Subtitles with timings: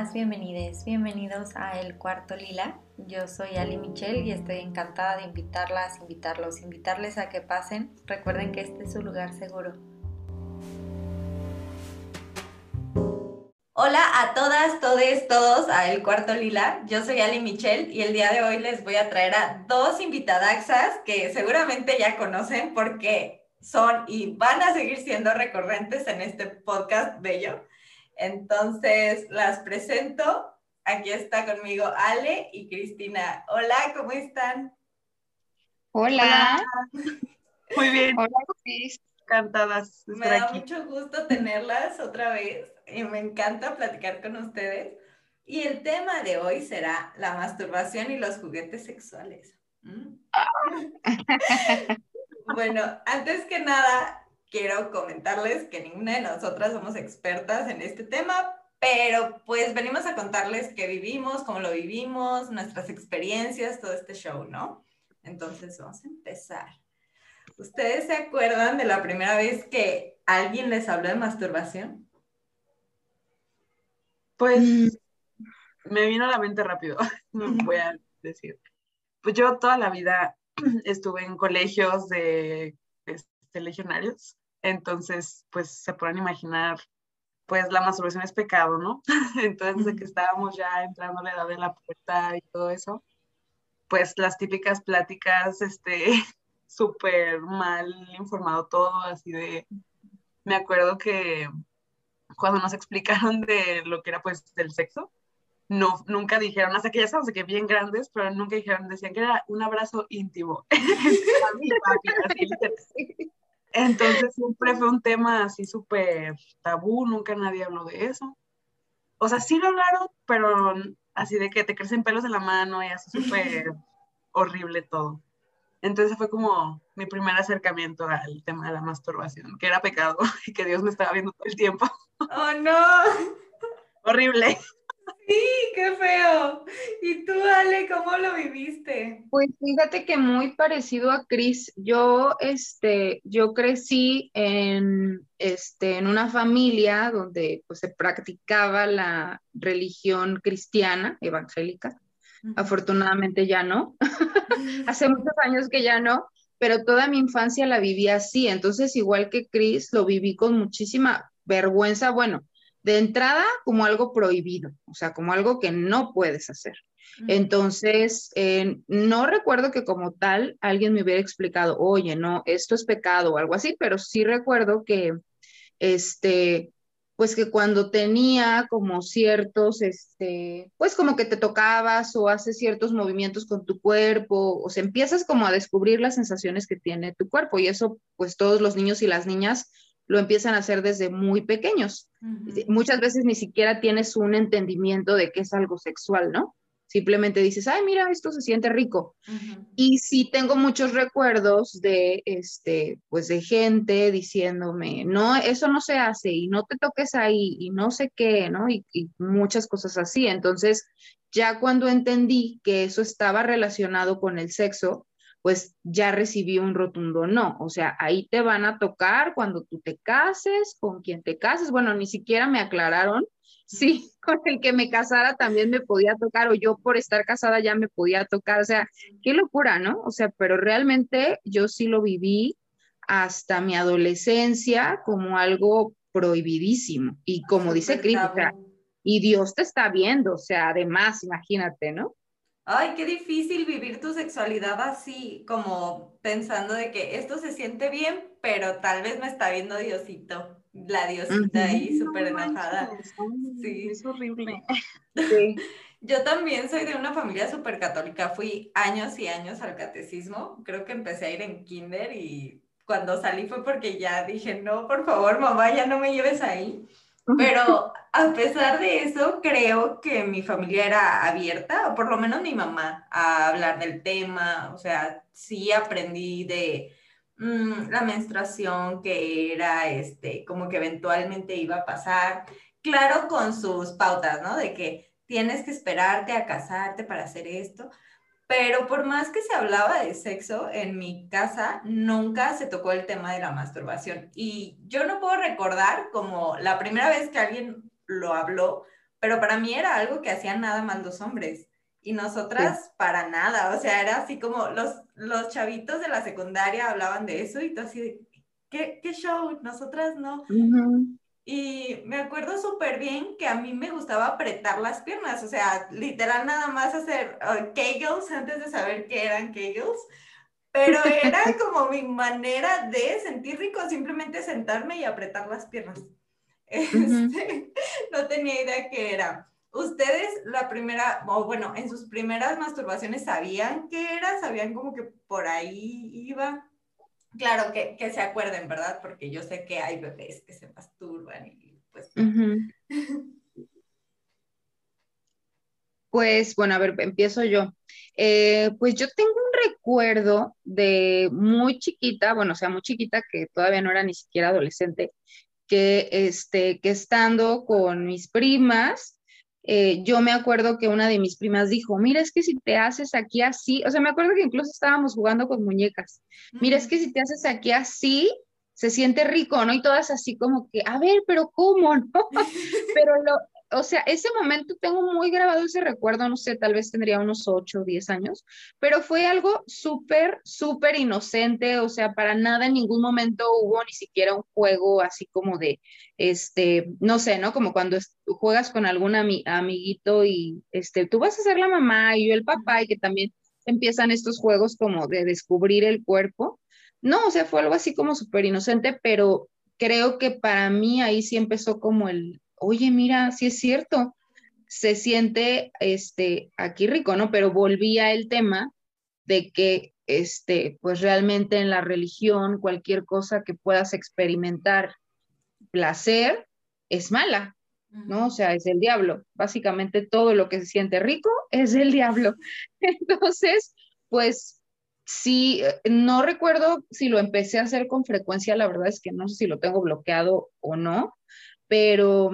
[0.00, 2.78] Bienvenidas, bienvenidos, bienvenidos a El Cuarto Lila.
[2.96, 7.94] Yo soy Ali Michelle y estoy encantada de invitarlas, invitarlos, invitarles a que pasen.
[8.06, 9.74] Recuerden que este es su lugar seguro.
[13.74, 16.82] Hola a todas, todes, todos a El Cuarto Lila.
[16.86, 20.00] Yo soy Ali Michelle y el día de hoy les voy a traer a dos
[20.00, 26.46] invitadaxas que seguramente ya conocen porque son y van a seguir siendo recurrentes en este
[26.46, 27.60] podcast bello.
[28.16, 30.46] Entonces, las presento.
[30.84, 33.44] Aquí está conmigo Ale y Cristina.
[33.48, 34.74] Hola, ¿cómo están?
[35.92, 36.64] Hola.
[37.76, 38.18] Muy bien.
[38.18, 38.28] Hola,
[38.62, 39.00] Cris.
[39.22, 40.04] Encantadas.
[40.06, 44.96] Me da mucho gusto tenerlas otra vez y me encanta platicar con ustedes.
[45.44, 49.58] Y el tema de hoy será la masturbación y los juguetes sexuales.
[49.82, 50.14] ¿Mm?
[52.54, 58.56] bueno, antes que nada, quiero comentarles que ninguna de nosotras somos expertas en este tema,
[58.78, 64.44] pero pues venimos a contarles qué vivimos, cómo lo vivimos, nuestras experiencias, todo este show,
[64.44, 64.84] ¿no?
[65.22, 66.68] Entonces vamos a empezar.
[67.56, 72.08] ¿Ustedes se acuerdan de la primera vez que alguien les habló de masturbación?
[74.36, 74.88] Pues mm.
[75.84, 76.96] me vino a la mente rápido,
[77.32, 78.58] voy a decir.
[79.20, 80.36] Pues yo toda la vida
[80.84, 86.78] estuve en colegios de este, legionarios entonces, pues se pueden imaginar,
[87.46, 89.02] pues la masturbación es pecado, ¿no?
[89.42, 93.02] Entonces, de que estábamos ya entrando a la edad de la pubertad y todo eso,
[93.88, 96.06] pues las típicas pláticas, este,
[96.66, 99.66] súper mal informado todo, así de,
[100.44, 101.48] me acuerdo que
[102.36, 105.10] cuando nos explicaron de lo que era pues del sexo,
[105.68, 109.20] no, nunca dijeron, hasta que ya estamos que bien grandes, pero nunca dijeron, decían que
[109.20, 110.66] era un abrazo íntimo.
[113.72, 118.36] Entonces siempre fue un tema así súper tabú, nunca nadie habló de eso.
[119.18, 120.74] O sea, sí lo hablaron, pero
[121.14, 123.74] así de que te crecen pelos en la mano y así súper
[124.32, 125.20] horrible todo.
[125.82, 130.52] Entonces fue como mi primer acercamiento al tema de la masturbación, que era pecado y
[130.52, 131.86] que Dios me estaba viendo todo el tiempo.
[132.18, 132.76] ¡Oh, no!
[134.04, 134.58] Horrible.
[135.26, 135.42] Sí,
[135.74, 136.64] qué feo.
[137.02, 139.24] ¿Y tú, Ale, cómo lo viviste?
[139.30, 141.72] Pues fíjate que muy parecido a Cris.
[141.76, 150.40] Yo, este, yo crecí en, este, en una familia donde pues, se practicaba la religión
[150.42, 152.00] cristiana, evangélica.
[152.56, 153.96] Afortunadamente ya no.
[154.86, 156.26] Hace muchos años que ya no,
[156.58, 158.48] pero toda mi infancia la viví así.
[158.48, 162.10] Entonces, igual que Cris, lo viví con muchísima vergüenza.
[162.10, 162.42] Bueno,
[162.82, 166.74] de entrada como algo prohibido, o sea, como algo que no puedes hacer.
[167.28, 168.30] Entonces,
[168.88, 173.38] no recuerdo que como tal alguien me hubiera explicado, oye, no, esto es pecado o
[173.38, 175.18] algo así, pero sí recuerdo que,
[175.78, 176.72] este,
[177.16, 182.92] pues que cuando tenía como ciertos, este, pues como que te tocabas o haces ciertos
[182.92, 187.28] movimientos con tu cuerpo, o sea, empiezas como a descubrir las sensaciones que tiene tu
[187.28, 189.70] cuerpo y eso, pues todos los niños y las niñas
[190.10, 192.10] lo empiezan a hacer desde muy pequeños.
[192.66, 196.56] Muchas veces ni siquiera tienes un entendimiento de que es algo sexual, ¿no?
[196.88, 199.14] Simplemente dices, ay, mira, esto se siente rico.
[199.76, 205.96] Y sí tengo muchos recuerdos de, este, pues de gente diciéndome, no, eso no se
[205.96, 208.68] hace y no te toques ahí y no sé qué, ¿no?
[208.68, 210.26] Y, y muchas cosas así.
[210.26, 210.88] Entonces,
[211.30, 215.06] ya cuando entendí que eso estaba relacionado con el sexo,
[215.42, 217.56] pues ya recibí un rotundo no.
[217.60, 221.70] O sea, ahí te van a tocar cuando tú te cases, con quien te cases.
[221.70, 223.24] Bueno, ni siquiera me aclararon
[223.70, 227.60] sí, con el que me casara también me podía tocar o yo por estar casada
[227.60, 228.60] ya me podía tocar.
[228.60, 228.88] O sea,
[229.22, 230.00] qué locura, ¿no?
[230.04, 232.56] O sea, pero realmente yo sí lo viví
[233.06, 237.16] hasta mi adolescencia como algo prohibidísimo.
[237.24, 238.18] Y como dice Cris,
[239.02, 242.14] y Dios te está viendo, o sea, además, imagínate, ¿no?
[242.64, 248.28] Ay, qué difícil vivir tu sexualidad así, como pensando de que esto se siente bien,
[248.40, 252.90] pero tal vez me está viendo Diosito, la Diosita ahí súper enojada.
[253.60, 253.88] Sí.
[253.90, 254.62] Es horrible.
[255.16, 255.56] Sí.
[256.02, 260.86] Yo también soy de una familia súper católica, fui años y años al catecismo, creo
[260.86, 265.04] que empecé a ir en kinder y cuando salí fue porque ya dije, no, por
[265.04, 266.88] favor, mamá, ya no me lleves ahí.
[267.36, 272.42] Pero a pesar de eso, creo que mi familia era abierta, o por lo menos
[272.42, 274.72] mi mamá, a hablar del tema.
[274.74, 276.96] O sea, sí aprendí de
[277.38, 282.46] mm, la menstruación que era, este, como que eventualmente iba a pasar.
[282.82, 284.56] Claro, con sus pautas, ¿no?
[284.56, 287.90] De que tienes que esperarte a casarte para hacer esto.
[288.48, 293.06] Pero por más que se hablaba de sexo, en mi casa nunca se tocó el
[293.06, 294.30] tema de la masturbación.
[294.34, 298.86] Y yo no puedo recordar como la primera vez que alguien lo habló
[299.20, 301.68] pero para mí era algo que hacían nada más los hombres.
[302.02, 306.90] Y nosotras para nada, o sea, era así como los, los chavitos de la secundaria
[306.90, 308.26] hablaban de eso y tú así,
[308.70, 309.60] ¿qué, qué show?
[309.62, 310.42] Nosotras no.
[311.44, 315.88] Y me acuerdo súper bien que a mí me gustaba apretar las piernas, o sea,
[315.90, 319.98] literal nada más hacer uh, kegels antes de saber qué eran kegels,
[320.72, 326.00] pero era como mi manera de sentir rico, simplemente sentarme y apretar las piernas.
[326.70, 327.72] Este,
[328.12, 329.50] no tenía idea qué era.
[329.72, 334.40] ¿Ustedes la primera, o bueno, en sus primeras masturbaciones sabían qué era?
[334.40, 336.66] ¿Sabían como que por ahí iba?
[337.38, 339.00] Claro, que, que se acuerden, ¿verdad?
[339.00, 342.12] Porque yo sé que hay bebés que se masturban y pues...
[346.10, 347.72] Pues bueno, a ver, empiezo yo.
[348.16, 353.46] Eh, pues yo tengo un recuerdo de muy chiquita, bueno, o sea, muy chiquita, que
[353.54, 355.12] todavía no era ni siquiera adolescente,
[355.70, 359.20] que, este, que estando con mis primas,
[359.62, 362.76] eh, yo me acuerdo que una de mis primas dijo, mira, es que si te
[362.76, 366.22] haces aquí así, o sea, me acuerdo que incluso estábamos jugando con muñecas,
[366.60, 368.28] mira, es que si te haces aquí así,
[368.74, 369.72] se siente rico, ¿no?
[369.72, 372.10] Y todas así como que, a ver, pero ¿cómo, no?
[372.94, 373.36] pero lo,
[373.72, 377.46] o sea, ese momento tengo muy grabado ese recuerdo, no sé, tal vez tendría unos
[377.46, 378.44] 8 o 10 años,
[378.78, 383.92] pero fue algo súper, súper inocente, o sea, para nada en ningún momento hubo ni
[383.92, 385.80] siquiera un juego así como de,
[386.18, 387.52] este, no sé, ¿no?
[387.52, 392.28] Como cuando juegas con algún amiguito y, este, tú vas a ser la mamá y
[392.28, 393.32] yo el papá y que también
[393.66, 396.60] empiezan estos juegos como de descubrir el cuerpo.
[397.02, 401.22] No, o sea, fue algo así como súper inocente, pero creo que para mí ahí
[401.22, 404.14] sí empezó como el, oye, mira, sí es cierto,
[404.68, 407.30] se siente este, aquí rico, ¿no?
[407.30, 408.70] Pero volvía el tema
[409.24, 414.94] de que, este, pues realmente en la religión, cualquier cosa que puedas experimentar
[415.70, 416.46] placer
[416.88, 417.56] es mala,
[417.90, 418.26] ¿no?
[418.26, 419.24] O sea, es el diablo.
[419.34, 422.34] Básicamente todo lo que se siente rico es el diablo.
[422.80, 423.74] Entonces,
[424.08, 424.60] pues
[425.04, 429.28] sí, no recuerdo si lo empecé a hacer con frecuencia, la verdad es que no
[429.28, 431.14] sé si lo tengo bloqueado o no,
[431.70, 432.32] pero,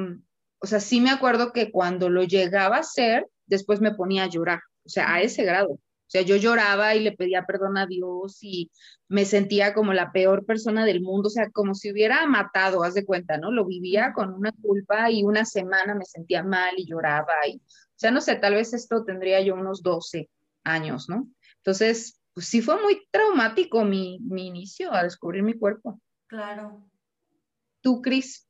[0.60, 4.30] o sea, sí me acuerdo que cuando lo llegaba a hacer, después me ponía a
[4.30, 5.72] llorar, o sea, a ese grado.
[5.72, 8.70] O sea, yo lloraba y le pedía perdón a Dios y
[9.08, 12.94] me sentía como la peor persona del mundo, o sea, como si hubiera matado, haz
[12.94, 13.50] de cuenta, ¿no?
[13.50, 17.98] Lo vivía con una culpa y una semana me sentía mal y lloraba y, o
[17.98, 20.30] sea, no sé, tal vez esto tendría yo unos 12
[20.64, 21.28] años, ¿no?
[21.58, 26.00] Entonces, pues sí fue muy traumático mi, mi inicio a descubrir mi cuerpo.
[26.26, 26.88] Claro.
[27.82, 28.46] ¿Tú, Cris?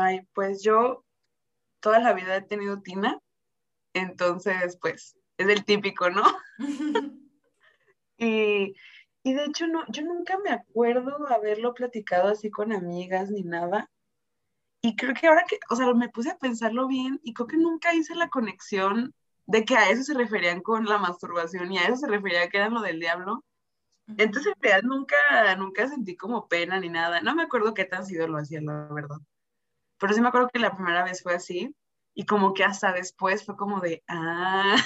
[0.00, 1.04] Ay, pues yo
[1.80, 3.18] toda la vida he tenido tina,
[3.94, 6.22] entonces pues es el típico, ¿no?
[8.18, 8.74] y,
[9.22, 13.90] y, de hecho no, yo nunca me acuerdo haberlo platicado así con amigas ni nada.
[14.80, 17.56] Y creo que ahora que, o sea, me puse a pensarlo bien y creo que
[17.56, 19.12] nunca hice la conexión
[19.46, 22.58] de que a eso se referían con la masturbación y a eso se refería que
[22.58, 23.44] era lo del diablo.
[24.16, 25.16] Entonces en realidad nunca,
[25.56, 27.20] nunca sentí como pena ni nada.
[27.20, 29.18] No me acuerdo qué tan sido lo hacía, la verdad.
[29.98, 31.74] Pero sí me acuerdo que la primera vez fue así
[32.14, 34.76] y como que hasta después fue como de, ah,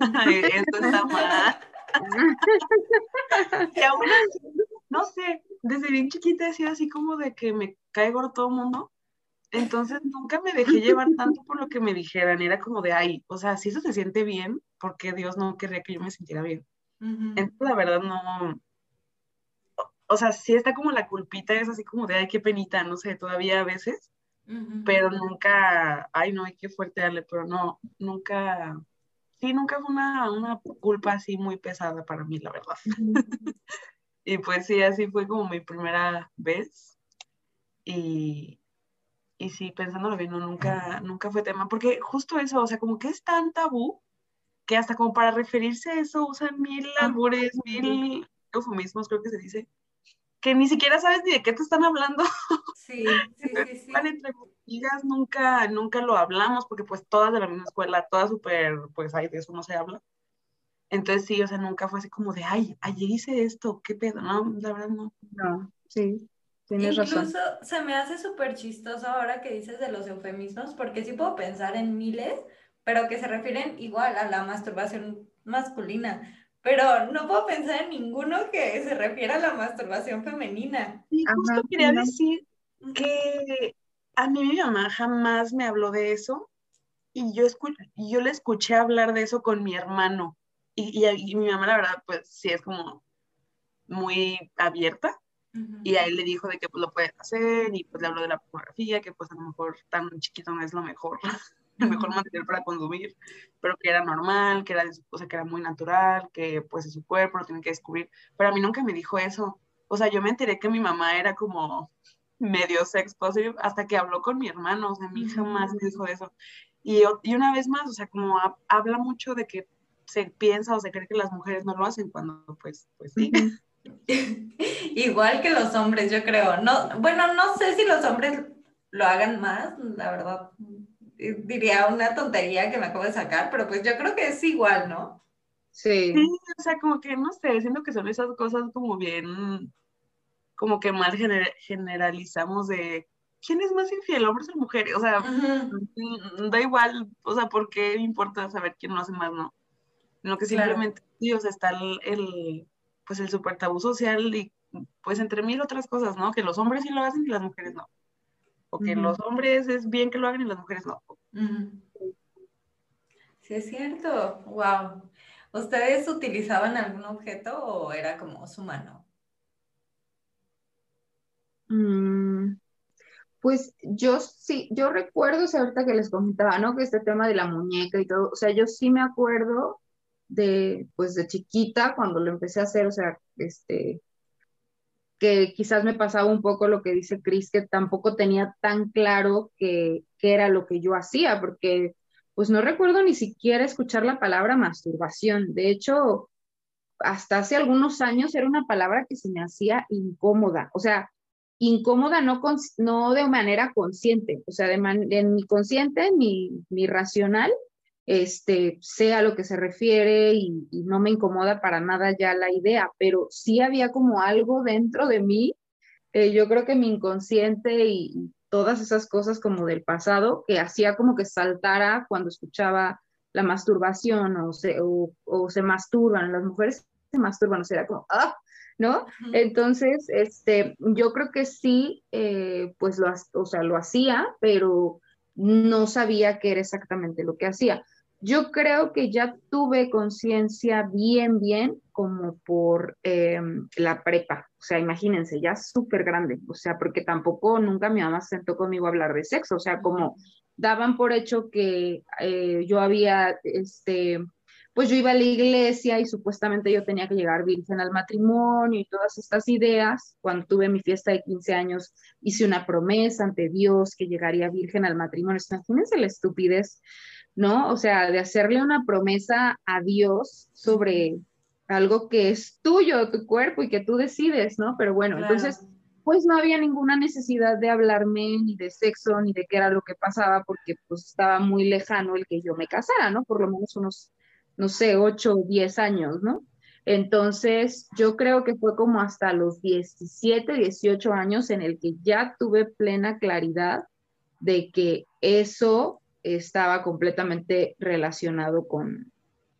[0.00, 1.60] esto está mal.
[3.74, 4.38] y aún así,
[4.88, 8.48] no sé, desde bien chiquita he sido así como de que me cae gordo todo
[8.48, 8.92] el mundo.
[9.52, 12.40] Entonces nunca me dejé llevar tanto por lo que me dijeran.
[12.40, 15.56] Era como de, ay, o sea, si eso se siente bien, ¿por qué Dios no
[15.56, 16.66] querría que yo me sintiera bien?
[17.00, 18.60] Entonces, la verdad, no.
[20.06, 22.96] O, sea, sí está como la culpita, es así como de, ay, qué penita, no
[22.96, 24.09] sé, todavía a veces
[24.84, 28.80] pero nunca, ay no, hay que fuerte darle, pero no, nunca,
[29.40, 32.76] sí, nunca fue una, una culpa así muy pesada para mí, la verdad.
[34.24, 36.98] y pues sí, así fue como mi primera vez.
[37.84, 38.60] Y,
[39.38, 42.98] y sí, pensándolo bien, no, nunca, nunca fue tema, porque justo eso, o sea, como
[42.98, 44.02] que es tan tabú
[44.66, 49.38] que hasta como para referirse a eso usan mil albures, mil eufemismos, creo que se
[49.38, 49.68] dice,
[50.40, 52.24] que ni siquiera sabes ni de qué te están hablando.
[52.74, 53.04] Sí,
[53.36, 53.78] sí, sí.
[53.86, 53.92] sí.
[53.94, 54.32] Entre
[54.66, 59.14] amigas nunca, nunca lo hablamos porque pues todas de la misma escuela, todas súper, pues
[59.14, 60.02] ay, de eso no se habla.
[60.88, 64.20] Entonces sí, o sea, nunca fue así como de, ay, ayer hice esto, qué pedo,
[64.20, 65.12] no, la verdad no.
[65.30, 66.28] No, sí,
[66.66, 67.32] tienes Incluso razón.
[67.62, 71.76] se me hace súper chistoso ahora que dices de los eufemismos, porque sí puedo pensar
[71.76, 72.40] en miles,
[72.82, 78.50] pero que se refieren igual a la masturbación masculina pero no puedo pensar en ninguno
[78.50, 81.04] que se refiera a la masturbación femenina.
[81.10, 82.46] Y justo quería decir
[82.94, 83.76] que
[84.14, 86.50] a mí mi mamá jamás me habló de eso
[87.12, 87.44] y yo,
[87.96, 90.36] yo le escuché hablar de eso con mi hermano
[90.74, 93.02] y, y, mi mamá la verdad pues sí es como
[93.86, 95.20] muy abierta
[95.82, 98.22] Y a él le dijo de que pues lo puedes hacer y pues le habló
[98.22, 101.18] de la pornografía, que pues a lo mejor tan chiquito no es lo mejor,
[101.80, 103.16] el mejor material para consumir,
[103.60, 106.92] pero que era normal, que era, o sea, que era muy natural, que pues es
[106.92, 108.10] su cuerpo, lo tiene que descubrir.
[108.36, 109.58] Pero a mí nunca me dijo eso.
[109.88, 111.90] O sea, yo me enteré que mi mamá era como
[112.38, 115.88] medio sex positive hasta que habló con mi hermano, o sea, a mí jamás me
[115.88, 116.32] dijo eso.
[116.82, 119.68] Y, y una vez más, o sea, como habla mucho de que
[120.06, 123.30] se piensa o se cree que las mujeres no lo hacen cuando pues, pues sí.
[124.96, 126.60] Igual que los hombres, yo creo.
[126.62, 128.42] No, bueno, no sé si los hombres
[128.90, 130.50] lo hagan más, la verdad.
[131.20, 134.88] Diría una tontería que me acabo de sacar, pero pues yo creo que es igual,
[134.88, 135.22] ¿no?
[135.70, 136.14] Sí.
[136.14, 139.70] Sí, o sea, como que no sé, siento que son esas cosas como bien,
[140.54, 141.12] como que mal
[141.58, 143.06] generalizamos de
[143.44, 144.94] quién es más infiel, hombres o mujeres.
[144.96, 145.22] O sea,
[146.50, 149.52] da igual, o sea, ¿por qué importa saber quién lo hace más, no?
[150.22, 152.66] Lo que simplemente, sí, o sea, está el
[153.06, 154.52] pues el super tabú social y
[155.02, 156.30] pues entre mil otras cosas, ¿no?
[156.30, 157.88] Que los hombres sí lo hacen y las mujeres no.
[158.70, 161.02] O que los hombres es bien que lo hagan y las mujeres no.
[163.40, 164.42] Sí, es cierto.
[164.46, 165.02] Wow.
[165.52, 169.04] ¿Ustedes utilizaban algún objeto o era como su mano?
[171.68, 172.56] Mm,
[173.40, 176.76] pues yo sí, yo recuerdo, o ahorita que les comentaba, ¿no?
[176.76, 179.80] Que este tema de la muñeca y todo, o sea, yo sí me acuerdo
[180.28, 184.02] de, pues de chiquita, cuando lo empecé a hacer, o sea, este,
[185.20, 189.52] que quizás me pasaba un poco lo que dice Cris, que tampoco tenía tan claro
[189.58, 191.94] qué era lo que yo hacía, porque
[192.34, 195.52] pues no recuerdo ni siquiera escuchar la palabra masturbación.
[195.52, 196.30] De hecho,
[196.98, 201.10] hasta hace algunos años era una palabra que se me hacía incómoda, o sea,
[201.58, 202.40] incómoda no,
[202.78, 204.74] no de manera consciente, o sea, de
[205.10, 207.52] en mi consciente, mi, mi racional,
[208.06, 212.52] este, sé a lo que se refiere y, no me incomoda para nada ya la
[212.52, 215.54] idea, pero sí había como algo dentro de mí,
[216.12, 220.96] eh, yo creo que mi inconsciente y, todas esas cosas como del pasado que hacía
[220.96, 223.00] como que saltara cuando escuchaba
[223.32, 228.06] la masturbación o se, o, se masturban, las mujeres se masturban, o sea, era como,
[228.10, 228.36] ah,
[228.76, 229.06] ¿no?
[229.32, 235.00] Entonces, este, yo creo que sí, eh, pues lo, o sea, lo hacía, pero
[235.34, 237.84] no sabía qué era exactamente lo que hacía.
[238.22, 244.46] Yo creo que ya tuve conciencia bien, bien como por em, la prepa.
[244.58, 246.38] O sea, imagínense, ya súper grande.
[246.46, 249.56] O sea, porque tampoco nunca mi mamá se sentó conmigo a hablar de sexo.
[249.56, 250.16] O sea, como
[250.54, 254.18] daban por hecho que eh, yo había, este,
[254.72, 258.80] pues yo iba a la iglesia y supuestamente yo tenía que llegar virgen al matrimonio
[258.80, 260.16] y todas estas ideas.
[260.20, 264.84] Cuando tuve mi fiesta de 15 años, hice una promesa ante Dios que llegaría virgen
[264.84, 265.40] al matrimonio.
[265.50, 266.80] Imagínense la estupidez
[267.34, 267.70] ¿no?
[267.70, 271.20] O sea, de hacerle una promesa a Dios sobre
[271.68, 274.74] algo que es tuyo, tu cuerpo y que tú decides, ¿no?
[274.76, 275.64] Pero bueno, entonces,
[276.02, 279.82] pues no había ninguna necesidad de hablarme ni de sexo ni de qué era lo
[279.82, 283.24] que pasaba porque pues estaba muy lejano el que yo me casara, ¿no?
[283.24, 284.12] Por lo menos unos,
[284.60, 286.44] no sé, 8 o 10 años, ¿no?
[286.84, 292.36] Entonces, yo creo que fue como hasta los 17, 18 años en el que ya
[292.38, 293.84] tuve plena claridad
[294.38, 299.10] de que eso estaba completamente relacionado con,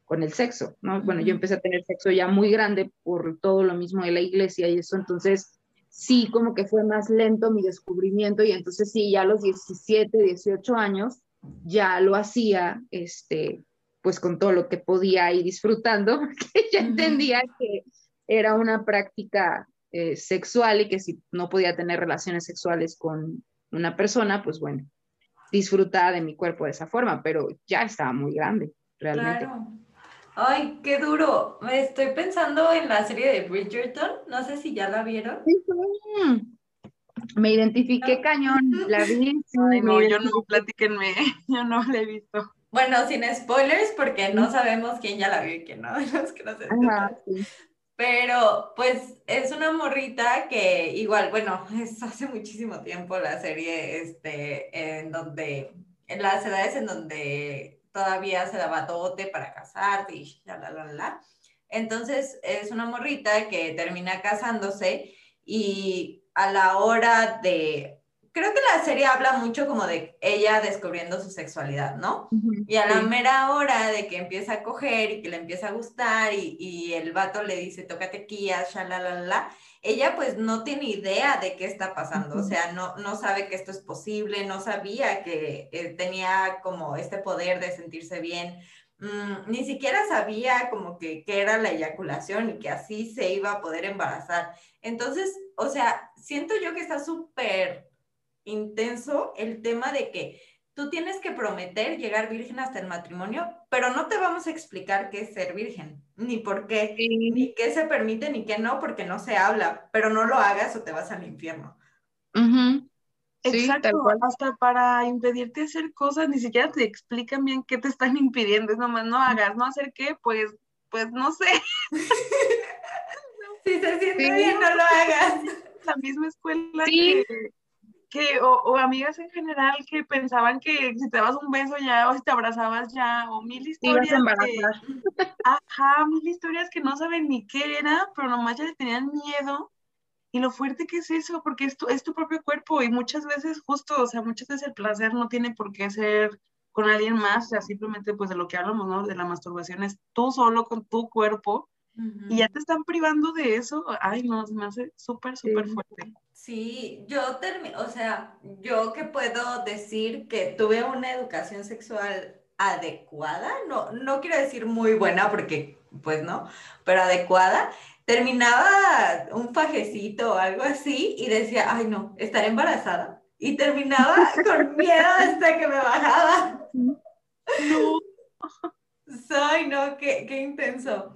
[0.04, 1.00] con el sexo, ¿no?
[1.00, 4.20] Bueno, yo empecé a tener sexo ya muy grande por todo lo mismo de la
[4.20, 9.10] iglesia y eso, entonces sí, como que fue más lento mi descubrimiento y entonces sí,
[9.10, 11.22] ya a los 17, 18 años
[11.64, 13.64] ya lo hacía, este,
[14.02, 17.84] pues con todo lo que podía y disfrutando, porque ya entendía que
[18.26, 23.96] era una práctica eh, sexual y que si no podía tener relaciones sexuales con una
[23.96, 24.86] persona, pues bueno,
[25.50, 29.46] disfrutar de mi cuerpo de esa forma, pero ya estaba muy grande, realmente.
[29.46, 29.80] Claro.
[30.36, 31.58] Ay, qué duro.
[31.60, 34.10] Me estoy pensando en la serie de Bridgerton.
[34.28, 35.40] No sé si ya la vieron.
[37.36, 39.42] Me identifiqué cañón, la vi.
[39.82, 41.14] no, yo no, platíquenme,
[41.48, 42.52] yo no la he visto.
[42.70, 46.44] Bueno, sin spoilers, porque no sabemos quién ya la vio y quién no, los que
[46.44, 46.68] no se
[48.00, 54.98] pero pues es una morrita que igual, bueno, es hace muchísimo tiempo la serie, este,
[54.98, 55.74] en donde,
[56.06, 60.86] en las edades en donde todavía se daba dote para casarte y la, la, la,
[60.86, 61.20] la.
[61.68, 67.99] Entonces es una morrita que termina casándose y a la hora de
[68.32, 72.28] creo que la serie habla mucho como de ella descubriendo su sexualidad, ¿no?
[72.66, 75.72] y a la mera hora de que empieza a coger y que le empieza a
[75.72, 79.50] gustar y, y el vato le dice, tócate aquí, la
[79.82, 83.54] ella pues no tiene idea de qué está pasando, o sea, no, no sabe que
[83.54, 88.60] esto es posible, no sabía que eh, tenía como este poder de sentirse bien,
[88.98, 93.52] mm, ni siquiera sabía como que, que era la eyaculación y que así se iba
[93.52, 94.54] a poder embarazar.
[94.82, 97.89] Entonces, o sea, siento yo que está súper
[98.44, 100.40] intenso el tema de que
[100.74, 105.10] tú tienes que prometer llegar virgen hasta el matrimonio, pero no te vamos a explicar
[105.10, 109.04] qué es ser virgen, ni por qué, ni qué se permite, ni qué no, porque
[109.04, 111.76] no se habla, pero no lo hagas o te vas al infierno.
[113.42, 118.72] Exacto, hasta para impedirte hacer cosas, ni siquiera te explican bien qué te están impidiendo,
[118.72, 120.54] es nomás no hagas, no hacer qué, pues,
[120.88, 121.46] pues no sé.
[123.64, 125.42] si se siente bien, no lo hagas.
[125.84, 127.24] La misma escuela que,
[128.10, 132.14] que o, amigas en general que pensaban que si te dabas un beso ya, o
[132.14, 134.08] si te abrazabas ya, o mil historias.
[134.08, 134.16] Que,
[135.44, 139.70] ajá, mil historias que no saben ni qué era, pero nomás ya le tenían miedo
[140.32, 143.24] y lo fuerte que es eso, porque es tu, es tu propio cuerpo y muchas
[143.24, 146.40] veces justo, o sea, muchas veces el placer no tiene por qué ser
[146.72, 149.06] con alguien más, o sea, simplemente pues de lo que hablamos, ¿no?
[149.06, 151.69] De la masturbación es tú solo con tu cuerpo
[152.28, 153.84] y ya te están privando de eso.
[154.00, 156.12] Ay, no, me hace súper, súper fuerte.
[156.32, 163.50] Sí, yo termino, o sea, yo que puedo decir que tuve una educación sexual adecuada,
[163.68, 166.48] no, no quiero decir muy buena porque pues no,
[166.84, 167.70] pero adecuada
[168.04, 168.66] terminaba
[169.32, 173.22] un fajecito o algo así y decía, ay no, estaré embarazada.
[173.38, 176.68] Y terminaba con miedo hasta que me bajaba.
[176.72, 177.98] No.
[179.30, 181.12] Ay, no, qué, qué intenso.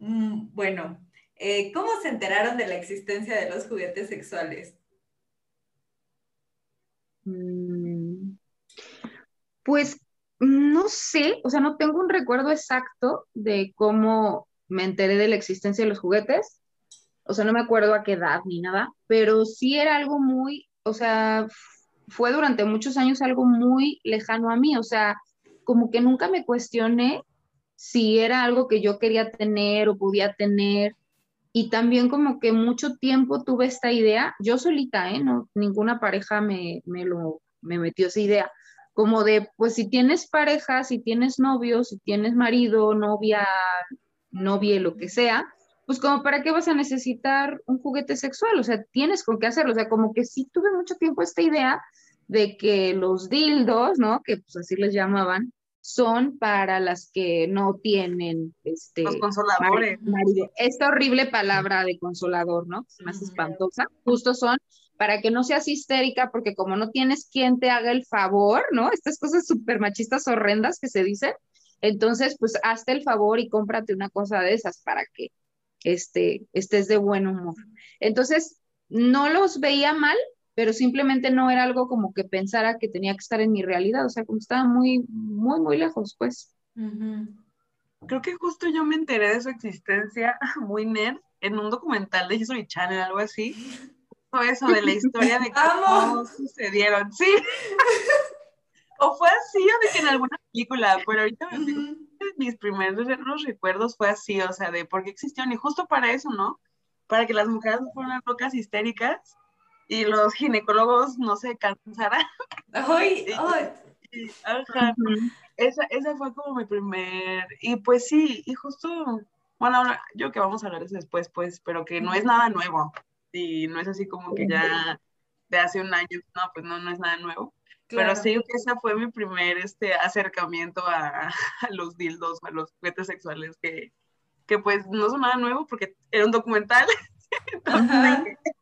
[0.00, 0.98] Mm, bueno,
[1.36, 4.74] eh, ¿cómo se enteraron de la existencia de los juguetes sexuales?
[7.24, 8.32] Mm,
[9.62, 10.00] pues
[10.40, 15.36] no sé, o sea, no tengo un recuerdo exacto de cómo me enteré de la
[15.36, 16.62] existencia de los juguetes.
[17.24, 20.68] O sea, no me acuerdo a qué edad ni nada, pero sí era algo muy,
[20.82, 21.46] o sea,
[22.08, 24.76] fue durante muchos años algo muy lejano a mí.
[24.76, 25.16] O sea,
[25.64, 27.22] como que nunca me cuestioné
[27.80, 30.96] si era algo que yo quería tener o podía tener.
[31.50, 35.24] Y también como que mucho tiempo tuve esta idea, yo solita, ¿eh?
[35.24, 38.52] No, ninguna pareja me, me, lo, me metió esa idea,
[38.92, 43.48] como de, pues si tienes pareja, si tienes novio, si tienes marido, novia,
[44.30, 45.46] novia, lo que sea,
[45.86, 49.46] pues como para qué vas a necesitar un juguete sexual, o sea, tienes con qué
[49.46, 51.80] hacerlo, o sea, como que sí tuve mucho tiempo esta idea
[52.28, 54.20] de que los dildos, ¿no?
[54.22, 59.98] Que pues así les llamaban, son para las que no tienen este los consoladores.
[60.56, 62.86] Esta horrible palabra de consolador, ¿no?
[63.04, 63.86] Más espantosa.
[64.04, 64.58] Justo son
[64.96, 68.90] para que no seas histérica, porque como no tienes quien te haga el favor, ¿no?
[68.92, 71.32] Estas cosas súper machistas horrendas que se dicen,
[71.80, 75.28] entonces, pues hazte el favor y cómprate una cosa de esas para que
[75.84, 77.54] este, estés de buen humor.
[78.00, 80.16] Entonces, no los veía mal,
[80.54, 84.06] pero simplemente no era algo como que pensara que tenía que estar en mi realidad,
[84.06, 86.54] o sea, como estaba muy, muy, muy lejos, pues.
[88.06, 92.36] Creo que justo yo me enteré de su existencia muy nerd en un documental de
[92.36, 93.54] History Channel, algo así.
[94.48, 97.12] Eso de la historia de cómo sucedieron.
[97.12, 97.26] Sí.
[99.00, 101.48] o fue así, o de que en alguna película, pero ahorita
[102.36, 106.30] mis primeros recuerdos fue así, o sea, de por qué existieron, y justo para eso,
[106.30, 106.60] ¿no?
[107.06, 109.36] Para que las mujeres no fueran locas histéricas
[109.90, 112.24] y los ginecólogos no se cansaran.
[112.72, 113.26] ¡Ay!
[113.36, 113.70] ¡Ay!
[114.44, 114.94] Ajá.
[115.56, 119.20] Esa, esa fue como mi primer, y pues sí, y justo,
[119.58, 119.82] bueno,
[120.14, 122.92] yo que vamos a hablar eso después, pues, pero que no es nada nuevo,
[123.32, 124.98] y no es así como que ya
[125.48, 127.52] de hace un año, no, pues no, no es nada nuevo.
[127.88, 131.34] Pero sí que ese fue mi primer este, acercamiento a,
[131.70, 133.92] los dildos, a los juguetes sexuales, que,
[134.46, 136.86] que pues no son nada nuevo porque era un documental.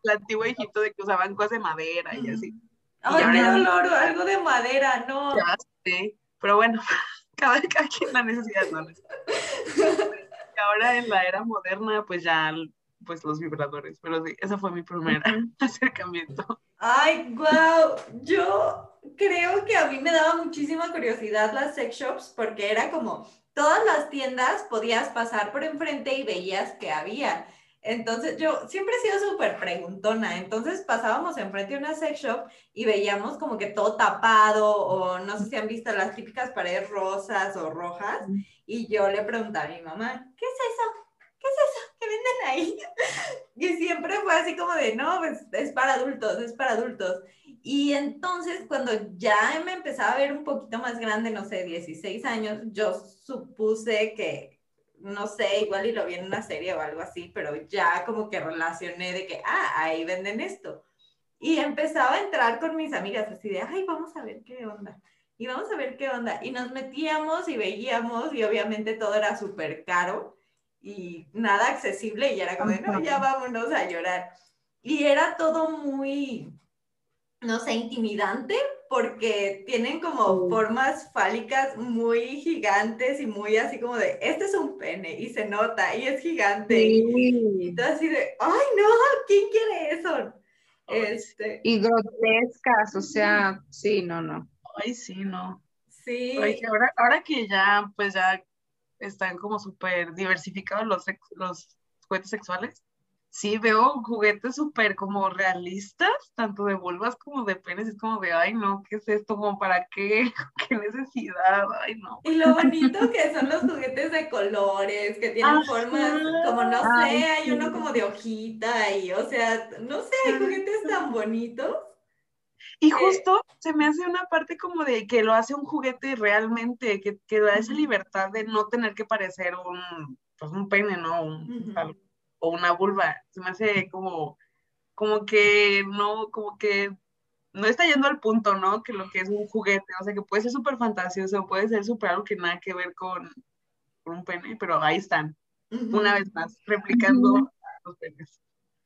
[0.02, 2.54] El antiguo Egipto de que usaban cosas de madera y así.
[3.02, 5.36] Ay, qué dolor, algo de madera, no.
[5.36, 5.56] Ya
[6.40, 6.80] pero bueno,
[7.36, 8.82] cada, cada quien la necesidad, ¿no?
[8.90, 12.52] y ahora en la era moderna, pues ya
[13.04, 15.22] pues los vibradores, pero sí, ese fue mi primer
[15.60, 16.60] acercamiento.
[16.78, 22.70] Ay, wow, yo creo que a mí me daba muchísima curiosidad las sex shops porque
[22.70, 27.46] era como todas las tiendas podías pasar por enfrente y veías que había.
[27.88, 32.84] Entonces yo siempre he sido súper preguntona, entonces pasábamos enfrente de una sex shop y
[32.84, 37.56] veíamos como que todo tapado o no sé si han visto las típicas paredes rosas
[37.56, 38.20] o rojas
[38.66, 41.08] y yo le preguntaba a mi mamá, ¿qué es eso?
[41.38, 42.78] ¿qué es eso que venden ahí?
[43.60, 47.22] Y siempre fue así como de, no, pues es para adultos, es para adultos.
[47.62, 52.24] Y entonces cuando ya me empezaba a ver un poquito más grande, no sé, 16
[52.24, 54.57] años, yo supuse que,
[55.00, 58.30] no sé, igual y lo vi en una serie o algo así, pero ya como
[58.30, 60.84] que relacioné de que, ah, ahí venden esto.
[61.38, 65.00] Y empezaba a entrar con mis amigas así de, ay, vamos a ver qué onda.
[65.36, 66.40] Y vamos a ver qué onda.
[66.42, 70.36] Y nos metíamos y veíamos y obviamente todo era súper caro
[70.80, 74.30] y nada accesible y era como de, no, ya vámonos a llorar.
[74.82, 76.52] y era todo muy,
[77.40, 78.56] no sé, intimidante
[78.88, 84.78] porque tienen como formas fálicas muy gigantes y muy así como de, este es un
[84.78, 86.80] pene y se nota y es gigante.
[86.80, 88.88] Y, todo así de, ay no,
[89.26, 90.34] ¿quién quiere eso?
[90.86, 91.60] Este...
[91.64, 94.48] Y grotescas, o sea, sí, no, no.
[94.82, 95.62] Ay, sí, no.
[95.88, 96.38] Sí.
[96.66, 98.42] ahora, ahora que ya, pues ya
[98.98, 101.76] están como súper diversificados los, los
[102.08, 102.82] juguetes sexuales,
[103.30, 108.32] sí veo juguetes súper como realistas, tanto de vulvas como de penes, es como de,
[108.32, 109.36] ay no, ¿qué es esto?
[109.36, 110.32] ¿Como para qué?
[110.68, 111.66] ¿Qué necesidad?
[111.82, 112.20] Ay no.
[112.24, 117.24] Y lo bonito que son los juguetes de colores, que tienen formas, como no sé,
[117.24, 121.76] hay uno como de hojita y, o sea, no sé, hay juguetes tan bonitos.
[122.80, 127.00] Y justo se me hace una parte como de que lo hace un juguete realmente,
[127.00, 131.22] que, que da esa libertad de no tener que parecer un, pues un pene, ¿no?
[131.22, 131.74] Un,
[132.38, 133.16] o una vulva.
[133.30, 134.38] Se me hace como,
[134.94, 136.96] como que no, como que
[137.52, 138.82] no está yendo al punto, ¿no?
[138.82, 141.84] Que lo que es un juguete, o sea, que puede ser súper fantasioso, puede ser
[141.84, 143.30] súper algo que nada que ver con,
[144.04, 145.36] un pene, pero ahí están,
[145.70, 147.50] una vez más, replicando
[147.84, 148.40] los penes.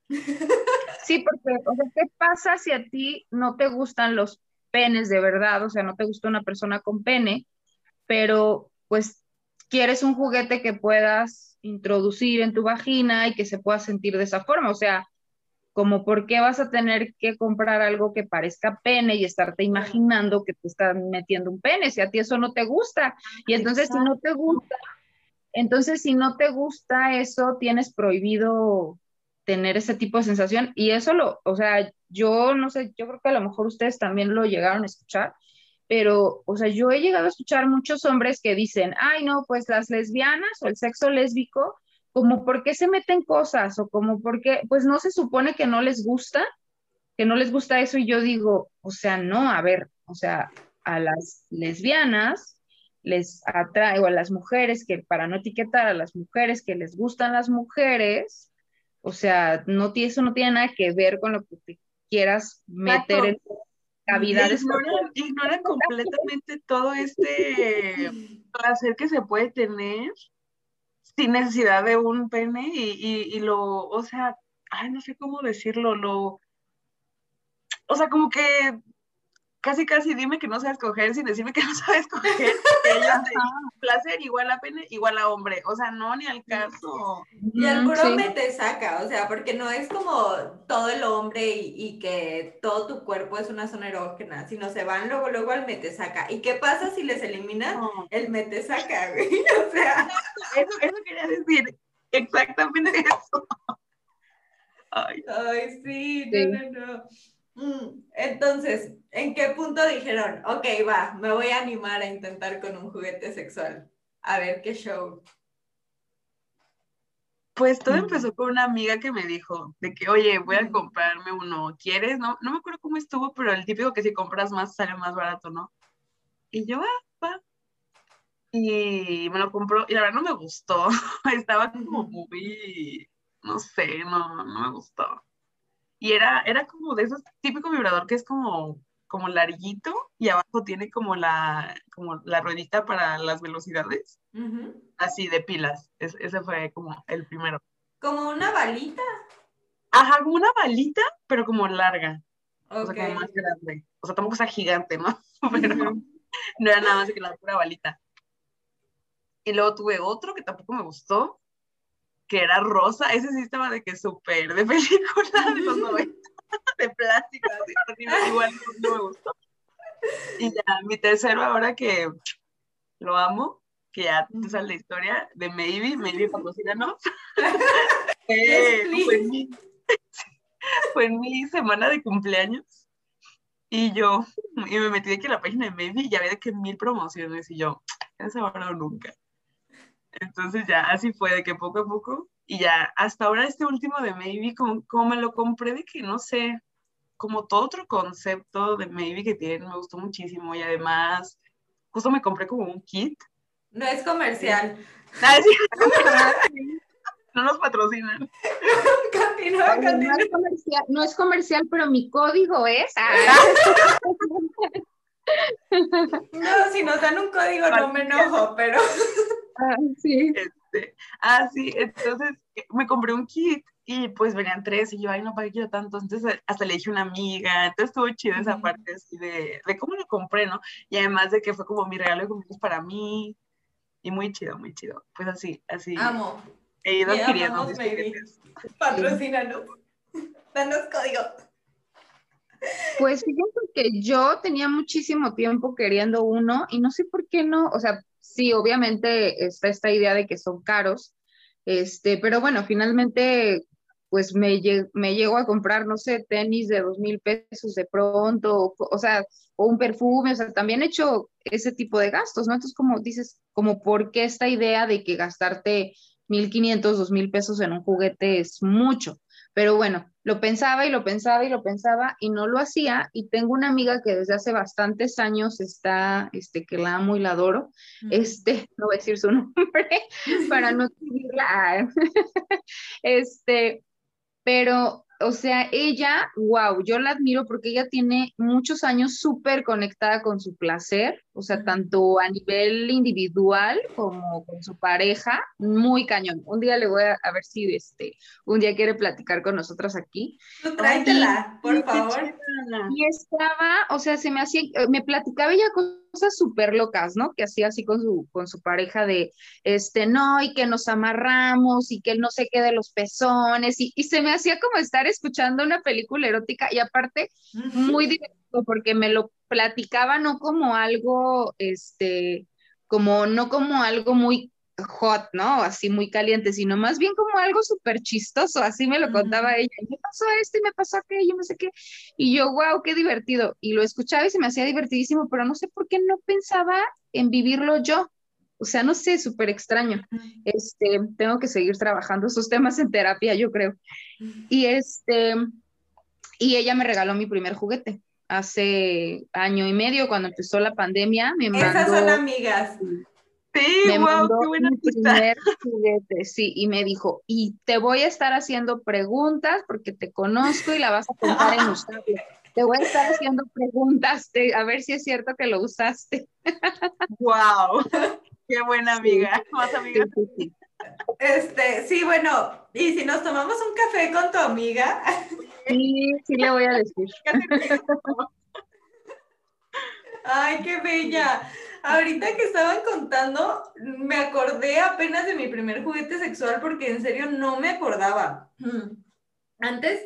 [1.05, 5.21] Sí, porque, o sea, ¿qué pasa si a ti no te gustan los penes de
[5.21, 5.65] verdad?
[5.65, 7.45] O sea, no te gusta una persona con pene,
[8.07, 9.25] pero pues
[9.69, 14.25] quieres un juguete que puedas introducir en tu vagina y que se pueda sentir de
[14.25, 14.71] esa forma.
[14.71, 15.07] O sea,
[15.73, 20.45] como por qué vas a tener que comprar algo que parezca pene y estarte imaginando
[20.45, 23.17] que te están metiendo un pene, si a ti eso no te gusta.
[23.47, 24.77] Y entonces si no te gusta,
[25.53, 28.99] entonces si no te gusta eso, tienes prohibido
[29.45, 33.21] tener ese tipo de sensación y eso lo, o sea, yo no sé, yo creo
[33.21, 35.35] que a lo mejor ustedes también lo llegaron a escuchar,
[35.93, 39.69] pero, o sea, yo he llegado a escuchar muchos hombres que dicen, ay, no, pues
[39.69, 41.79] las lesbianas o el sexo lésbico,
[42.13, 45.67] como por qué se meten cosas o como por qué, pues no se supone que
[45.67, 46.47] no les gusta,
[47.19, 50.51] que no les gusta eso y yo digo, o sea, no, a ver, o sea,
[50.83, 52.57] a las lesbianas
[53.03, 56.97] les atrae, o a las mujeres, que para no etiquetar a las mujeres que les
[56.97, 58.51] gustan las mujeres,
[59.03, 61.79] o sea, no, eso no tiene nada que ver con lo que te
[62.09, 63.37] quieras meter en
[64.13, 64.63] cavidades.
[65.15, 68.11] Ignoran, completamente todo este
[68.53, 70.13] placer que se puede tener
[71.17, 74.37] sin necesidad de un pene y, y, lo, o sea,
[74.71, 76.41] ay, no sé cómo decirlo, lo,
[77.87, 78.79] o sea, como que
[79.63, 82.33] casi casi dime que no sabes escoger sin decirme que no sabes escoger.
[82.33, 83.15] Que ellos
[83.81, 85.63] placer igual a pene igual a hombre.
[85.65, 87.25] O sea, no, ni al caso.
[87.55, 91.55] Y el puro me te saca, o sea, porque no es como todo el hombre
[91.55, 95.67] y, que todo tu cuerpo es una zona erógena, sino se van luego, luego al
[95.67, 96.27] mete saca.
[96.31, 99.29] ¿Y qué pasa si les eliminan el mete saca, güey?
[99.69, 100.09] O sea.
[100.57, 101.79] Eso, eso quería decir.
[102.11, 103.47] Exactamente eso.
[104.91, 107.05] Ay, Ay sí, no, no, no.
[107.55, 112.77] Mm, entonces, ¿en qué punto dijeron, ok, va, me voy a animar a intentar con
[112.77, 113.91] un juguete sexual?
[114.23, 115.23] A ver qué show.
[117.55, 121.33] Pues todo empezó con una amiga que me dijo de que, oye, voy a comprarme
[121.33, 122.19] uno, ¿quieres?
[122.19, 125.15] No, no me acuerdo cómo estuvo, pero el típico que si compras más sale más
[125.15, 125.71] barato, ¿no?
[126.51, 127.43] Y yo, ah, va.
[128.53, 130.89] Y me lo compró, y la verdad no me gustó.
[131.35, 133.09] Estaba como muy,
[133.43, 135.23] no sé, no, no me gustó.
[136.03, 140.65] Y era, era como de esos típico vibrador que es como, como larguito y abajo
[140.65, 144.19] tiene como la, como la ruedita para las velocidades.
[144.99, 145.93] Así de pilas.
[146.01, 147.63] ese fue como el primero.
[148.01, 149.03] ¿Como una balita?
[149.93, 152.21] Ajá, como una balita, pero como larga.
[152.69, 153.87] O sea, como más grande.
[154.01, 155.17] O sea, tampoco sea gigante, ¿no?
[155.53, 155.77] Pero
[156.59, 158.01] no era nada más que la pura balita.
[159.45, 161.41] Y luego tuve otro que tampoco me gustó,
[162.33, 166.15] que era rosa, ese sí estaba de que súper de película de los 90,
[166.79, 167.51] de plástico,
[167.93, 169.37] así, igual no, me gustó.
[170.39, 172.11] Y ya, mi tercero ahora que
[173.01, 173.61] lo amo,
[173.93, 177.03] que ya te sale la historia de Maybe, Maybe patrocínanos.
[178.29, 179.51] eh, fue, en mi,
[180.95, 182.89] fue en mi semana de cumpleaños
[183.69, 184.25] y yo,
[184.71, 186.79] y me metí de que la página de Maybe y ya había de que mil
[186.79, 187.83] promociones y yo,
[188.17, 189.13] es ahora o nunca.
[190.21, 193.99] Entonces ya así fue, de que poco a poco, y ya hasta ahora este último
[194.01, 196.59] de Maybe, como, como me lo compré de que no sé,
[197.17, 201.39] como todo otro concepto de Maybe que tiene, me gustó muchísimo y además
[201.91, 203.19] justo me compré como un kit.
[203.71, 204.77] No es comercial.
[205.23, 205.39] Ah,
[207.35, 208.31] no nos patrocinan.
[209.13, 210.15] continúa, continúa.
[210.15, 212.93] No, es comercial, no es comercial, pero mi código es.
[216.33, 218.79] No, si nos dan un código no me enojo, pero.
[219.59, 220.33] Ah, sí.
[220.35, 222.31] Este, ah, sí, entonces
[222.71, 225.69] me compré un kit y pues venían tres y yo, ay, no, ¿para qué quiero
[225.69, 225.99] tanto?
[225.99, 229.77] Entonces hasta le dije a una amiga, entonces estuvo chido esa parte así de, de
[229.77, 230.61] cómo lo compré, ¿no?
[230.89, 233.37] Y además de que fue como mi regalo de cumpleaños para mí
[234.03, 235.05] y muy chido, muy chido.
[235.15, 235.95] Pues así, así.
[235.99, 236.41] Amo.
[236.85, 237.69] He ido adquiriendo
[238.79, 239.63] Patrocínanos.
[240.55, 241.21] Danos código.
[242.99, 247.69] Pues fíjate que yo tenía muchísimo tiempo queriendo uno y no sé por qué no,
[247.69, 251.15] o sea, sí, obviamente está esta idea de que son caros,
[251.65, 253.67] este, pero bueno, finalmente
[254.13, 254.61] pues me,
[254.93, 259.25] me llego a comprar, no sé, tenis de dos mil pesos de pronto, o, sea,
[259.57, 262.53] o un perfume, o sea, también he hecho ese tipo de gastos, ¿no?
[262.53, 265.95] Entonces, como dices, como por qué esta idea de que gastarte
[266.29, 269.19] mil quinientos, dos mil pesos en un juguete es mucho.
[269.55, 273.11] Pero bueno, lo pensaba y lo pensaba y lo pensaba y no lo hacía.
[273.13, 277.21] Y tengo una amiga que desde hace bastantes años está, este, que la amo y
[277.21, 277.71] la adoro.
[278.11, 279.89] Este, no voy a decir su nombre
[280.49, 281.89] para no escribirla.
[283.03, 283.85] este,
[284.45, 290.23] pero o sea, ella, wow, yo la admiro porque ella tiene muchos años súper conectada
[290.23, 296.43] con su placer, o sea, tanto a nivel individual como con su pareja, muy cañón.
[296.45, 300.39] Un día le voy a, ver si este, un día quiere platicar con nosotros aquí.
[300.63, 302.35] Tú tráetela, por favor.
[302.95, 305.71] Y estaba, o sea, se me hacía, me platicaba ella
[306.13, 307.33] cosas súper locas, ¿no?
[307.37, 309.33] Que hacía así con su, con su pareja de,
[309.65, 313.93] este, no, y que nos amarramos y que él no se quede los pezones, y,
[313.97, 318.95] y se me hacía como estar escuchando una película erótica y aparte muy divertido porque
[318.95, 322.47] me lo platicaba no como algo, este,
[322.87, 325.63] como, no como algo muy hot, ¿no?
[325.63, 329.69] Así muy caliente, sino más bien como algo súper chistoso, así me lo contaba ella,
[329.89, 331.71] me pasó esto y me pasó aquello, no sé qué,
[332.17, 335.55] y yo, wow, qué divertido, y lo escuchaba y se me hacía divertidísimo, pero no
[335.55, 336.79] sé por qué no pensaba
[337.13, 338.11] en vivirlo yo,
[338.59, 340.07] o sea, no sé, súper extraño.
[340.45, 343.75] Este, tengo que seguir trabajando esos temas en terapia, yo creo.
[344.49, 345.35] Y este,
[346.39, 351.35] y ella me regaló mi primer juguete hace año y medio, cuando empezó la pandemia,
[351.37, 351.67] me mandó...
[351.67, 352.79] Esas son amigas.
[353.55, 358.01] Sí, me wow, qué buena mi primer juguete, sí, y me dijo, y te voy
[358.01, 362.03] a estar haciendo preguntas porque te conozco y la vas a contar en usarlo.
[362.55, 366.29] Te voy a estar haciendo preguntas de, a ver si es cierto que lo usaste.
[367.19, 367.85] Wow,
[368.49, 369.43] qué buena amiga.
[369.53, 370.07] ¿Más amiga?
[371.19, 375.03] Este, sí, bueno, y si nos tomamos un café con tu amiga.
[375.67, 377.09] Sí, sí le voy a decir.
[380.25, 381.43] Ay, qué bella.
[381.83, 387.27] Ahorita que estaban contando, me acordé apenas de mi primer juguete sexual porque en serio
[387.27, 388.51] no me acordaba.
[389.59, 390.01] Antes,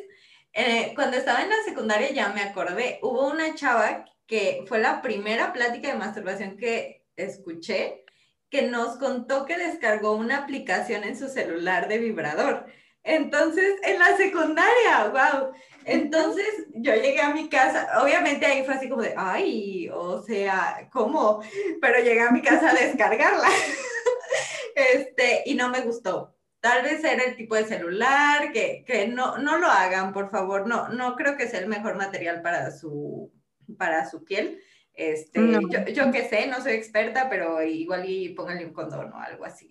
[0.53, 5.01] eh, cuando estaba en la secundaria ya me acordé, hubo una chava que fue la
[5.01, 8.03] primera plática de masturbación que escuché,
[8.49, 12.65] que nos contó que descargó una aplicación en su celular de vibrador.
[13.07, 15.53] Entonces, en la secundaria, wow.
[15.85, 20.89] Entonces, yo llegué a mi casa, obviamente ahí fue así como de, ay, o sea,
[20.91, 21.41] ¿cómo?
[21.81, 23.47] Pero llegué a mi casa a descargarla.
[24.75, 26.35] este, y no me gustó.
[26.59, 30.67] Tal vez era el tipo de celular, que, que no, no lo hagan, por favor.
[30.67, 33.31] No, no creo que sea el mejor material para su,
[33.77, 34.59] para su piel.
[34.93, 35.39] Este,
[35.69, 39.45] yo, yo que sé, no soy experta, pero igual y pónganle un condón o algo
[39.45, 39.69] así.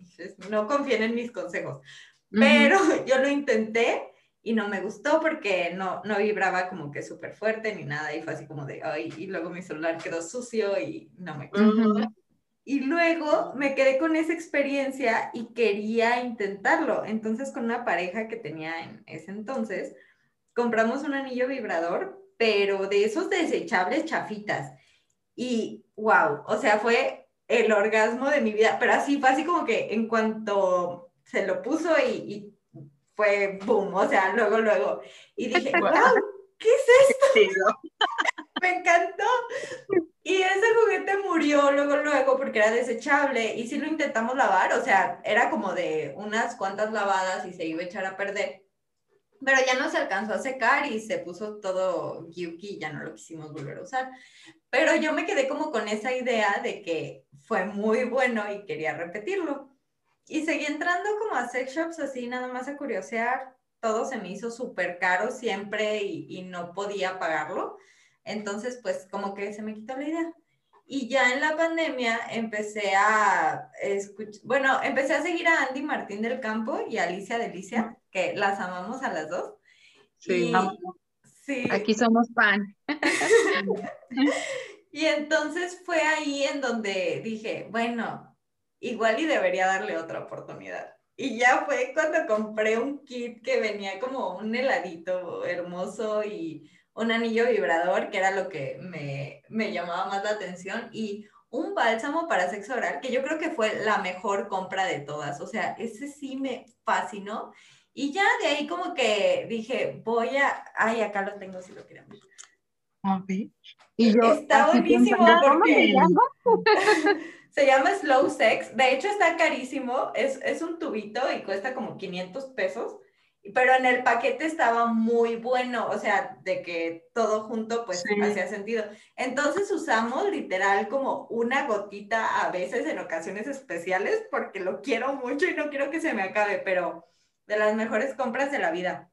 [0.49, 1.83] No confíen en mis consejos.
[2.39, 7.33] Pero yo lo intenté y no me gustó porque no, no vibraba como que súper
[7.33, 10.79] fuerte ni nada y fue así como de, ay, y luego mi celular quedó sucio
[10.81, 12.13] y no me gustó.
[12.65, 17.05] Y luego me quedé con esa experiencia y quería intentarlo.
[17.05, 19.95] Entonces con una pareja que tenía en ese entonces,
[20.53, 24.73] compramos un anillo vibrador, pero de esos desechables chafitas.
[25.35, 29.65] Y wow, o sea, fue el orgasmo de mi vida, pero así fue así como
[29.65, 32.53] que en cuanto se lo puso y,
[33.15, 35.01] fue boom, o sea, luego, luego.
[35.35, 36.15] Y dije, wow,
[36.59, 37.27] ¿qué es esto?
[38.63, 39.25] Me encantó.
[40.23, 43.55] Y ese juguete murió luego, luego, porque era desechable.
[43.55, 47.65] Y sí lo intentamos lavar, o sea, era como de unas cuantas lavadas y se
[47.65, 48.63] iba a echar a perder.
[49.45, 53.03] Pero ya no se alcanzó a secar y se puso todo gyuki y ya no
[53.03, 54.11] lo quisimos volver a usar.
[54.71, 58.97] Pero yo me quedé como con esa idea de que fue muy bueno y quería
[58.97, 59.76] repetirlo.
[60.29, 63.57] Y seguí entrando como a sex shops así, nada más a curiosear.
[63.81, 67.79] Todo se me hizo súper caro siempre y, y, no podía pagarlo.
[68.25, 70.33] Entonces, pues como que se me quitó la idea.
[70.89, 76.23] Y ya en la pandemia empecé a escuchar, bueno, empecé a seguir a Andy Martín
[76.23, 79.55] del Campo y a Alicia Delicia, que las amamos a las dos.
[80.19, 80.53] Sí,
[81.45, 81.69] sí.
[81.73, 82.77] aquí somos fan.
[84.93, 88.36] y entonces fue ahí en donde dije, bueno,
[88.81, 90.95] igual y debería darle otra oportunidad.
[91.17, 97.11] Y ya fue cuando compré un kit que venía como un heladito hermoso y un
[97.11, 102.27] anillo vibrador, que era lo que me, me llamaba más la atención, y un bálsamo
[102.27, 105.41] para sexo oral, que yo creo que fue la mejor compra de todas.
[105.41, 107.53] O sea, ese sí me fascinó.
[107.95, 110.65] Y ya de ahí como que dije, voy a...
[110.75, 112.21] Ay, acá lo tengo si lo quieren ver.
[113.97, 115.95] Y yo, está buenísimo porque
[117.57, 118.77] se llama Slow Sex.
[118.77, 120.13] De hecho, está carísimo.
[120.15, 122.99] Es, es un tubito y cuesta como 500 pesos
[123.55, 128.49] pero en el paquete estaba muy bueno, o sea, de que todo junto pues hacía
[128.49, 128.85] sentido.
[129.17, 135.47] Entonces usamos literal como una gotita a veces en ocasiones especiales porque lo quiero mucho
[135.47, 137.07] y no quiero que se me acabe, pero
[137.47, 139.11] de las mejores compras de la vida.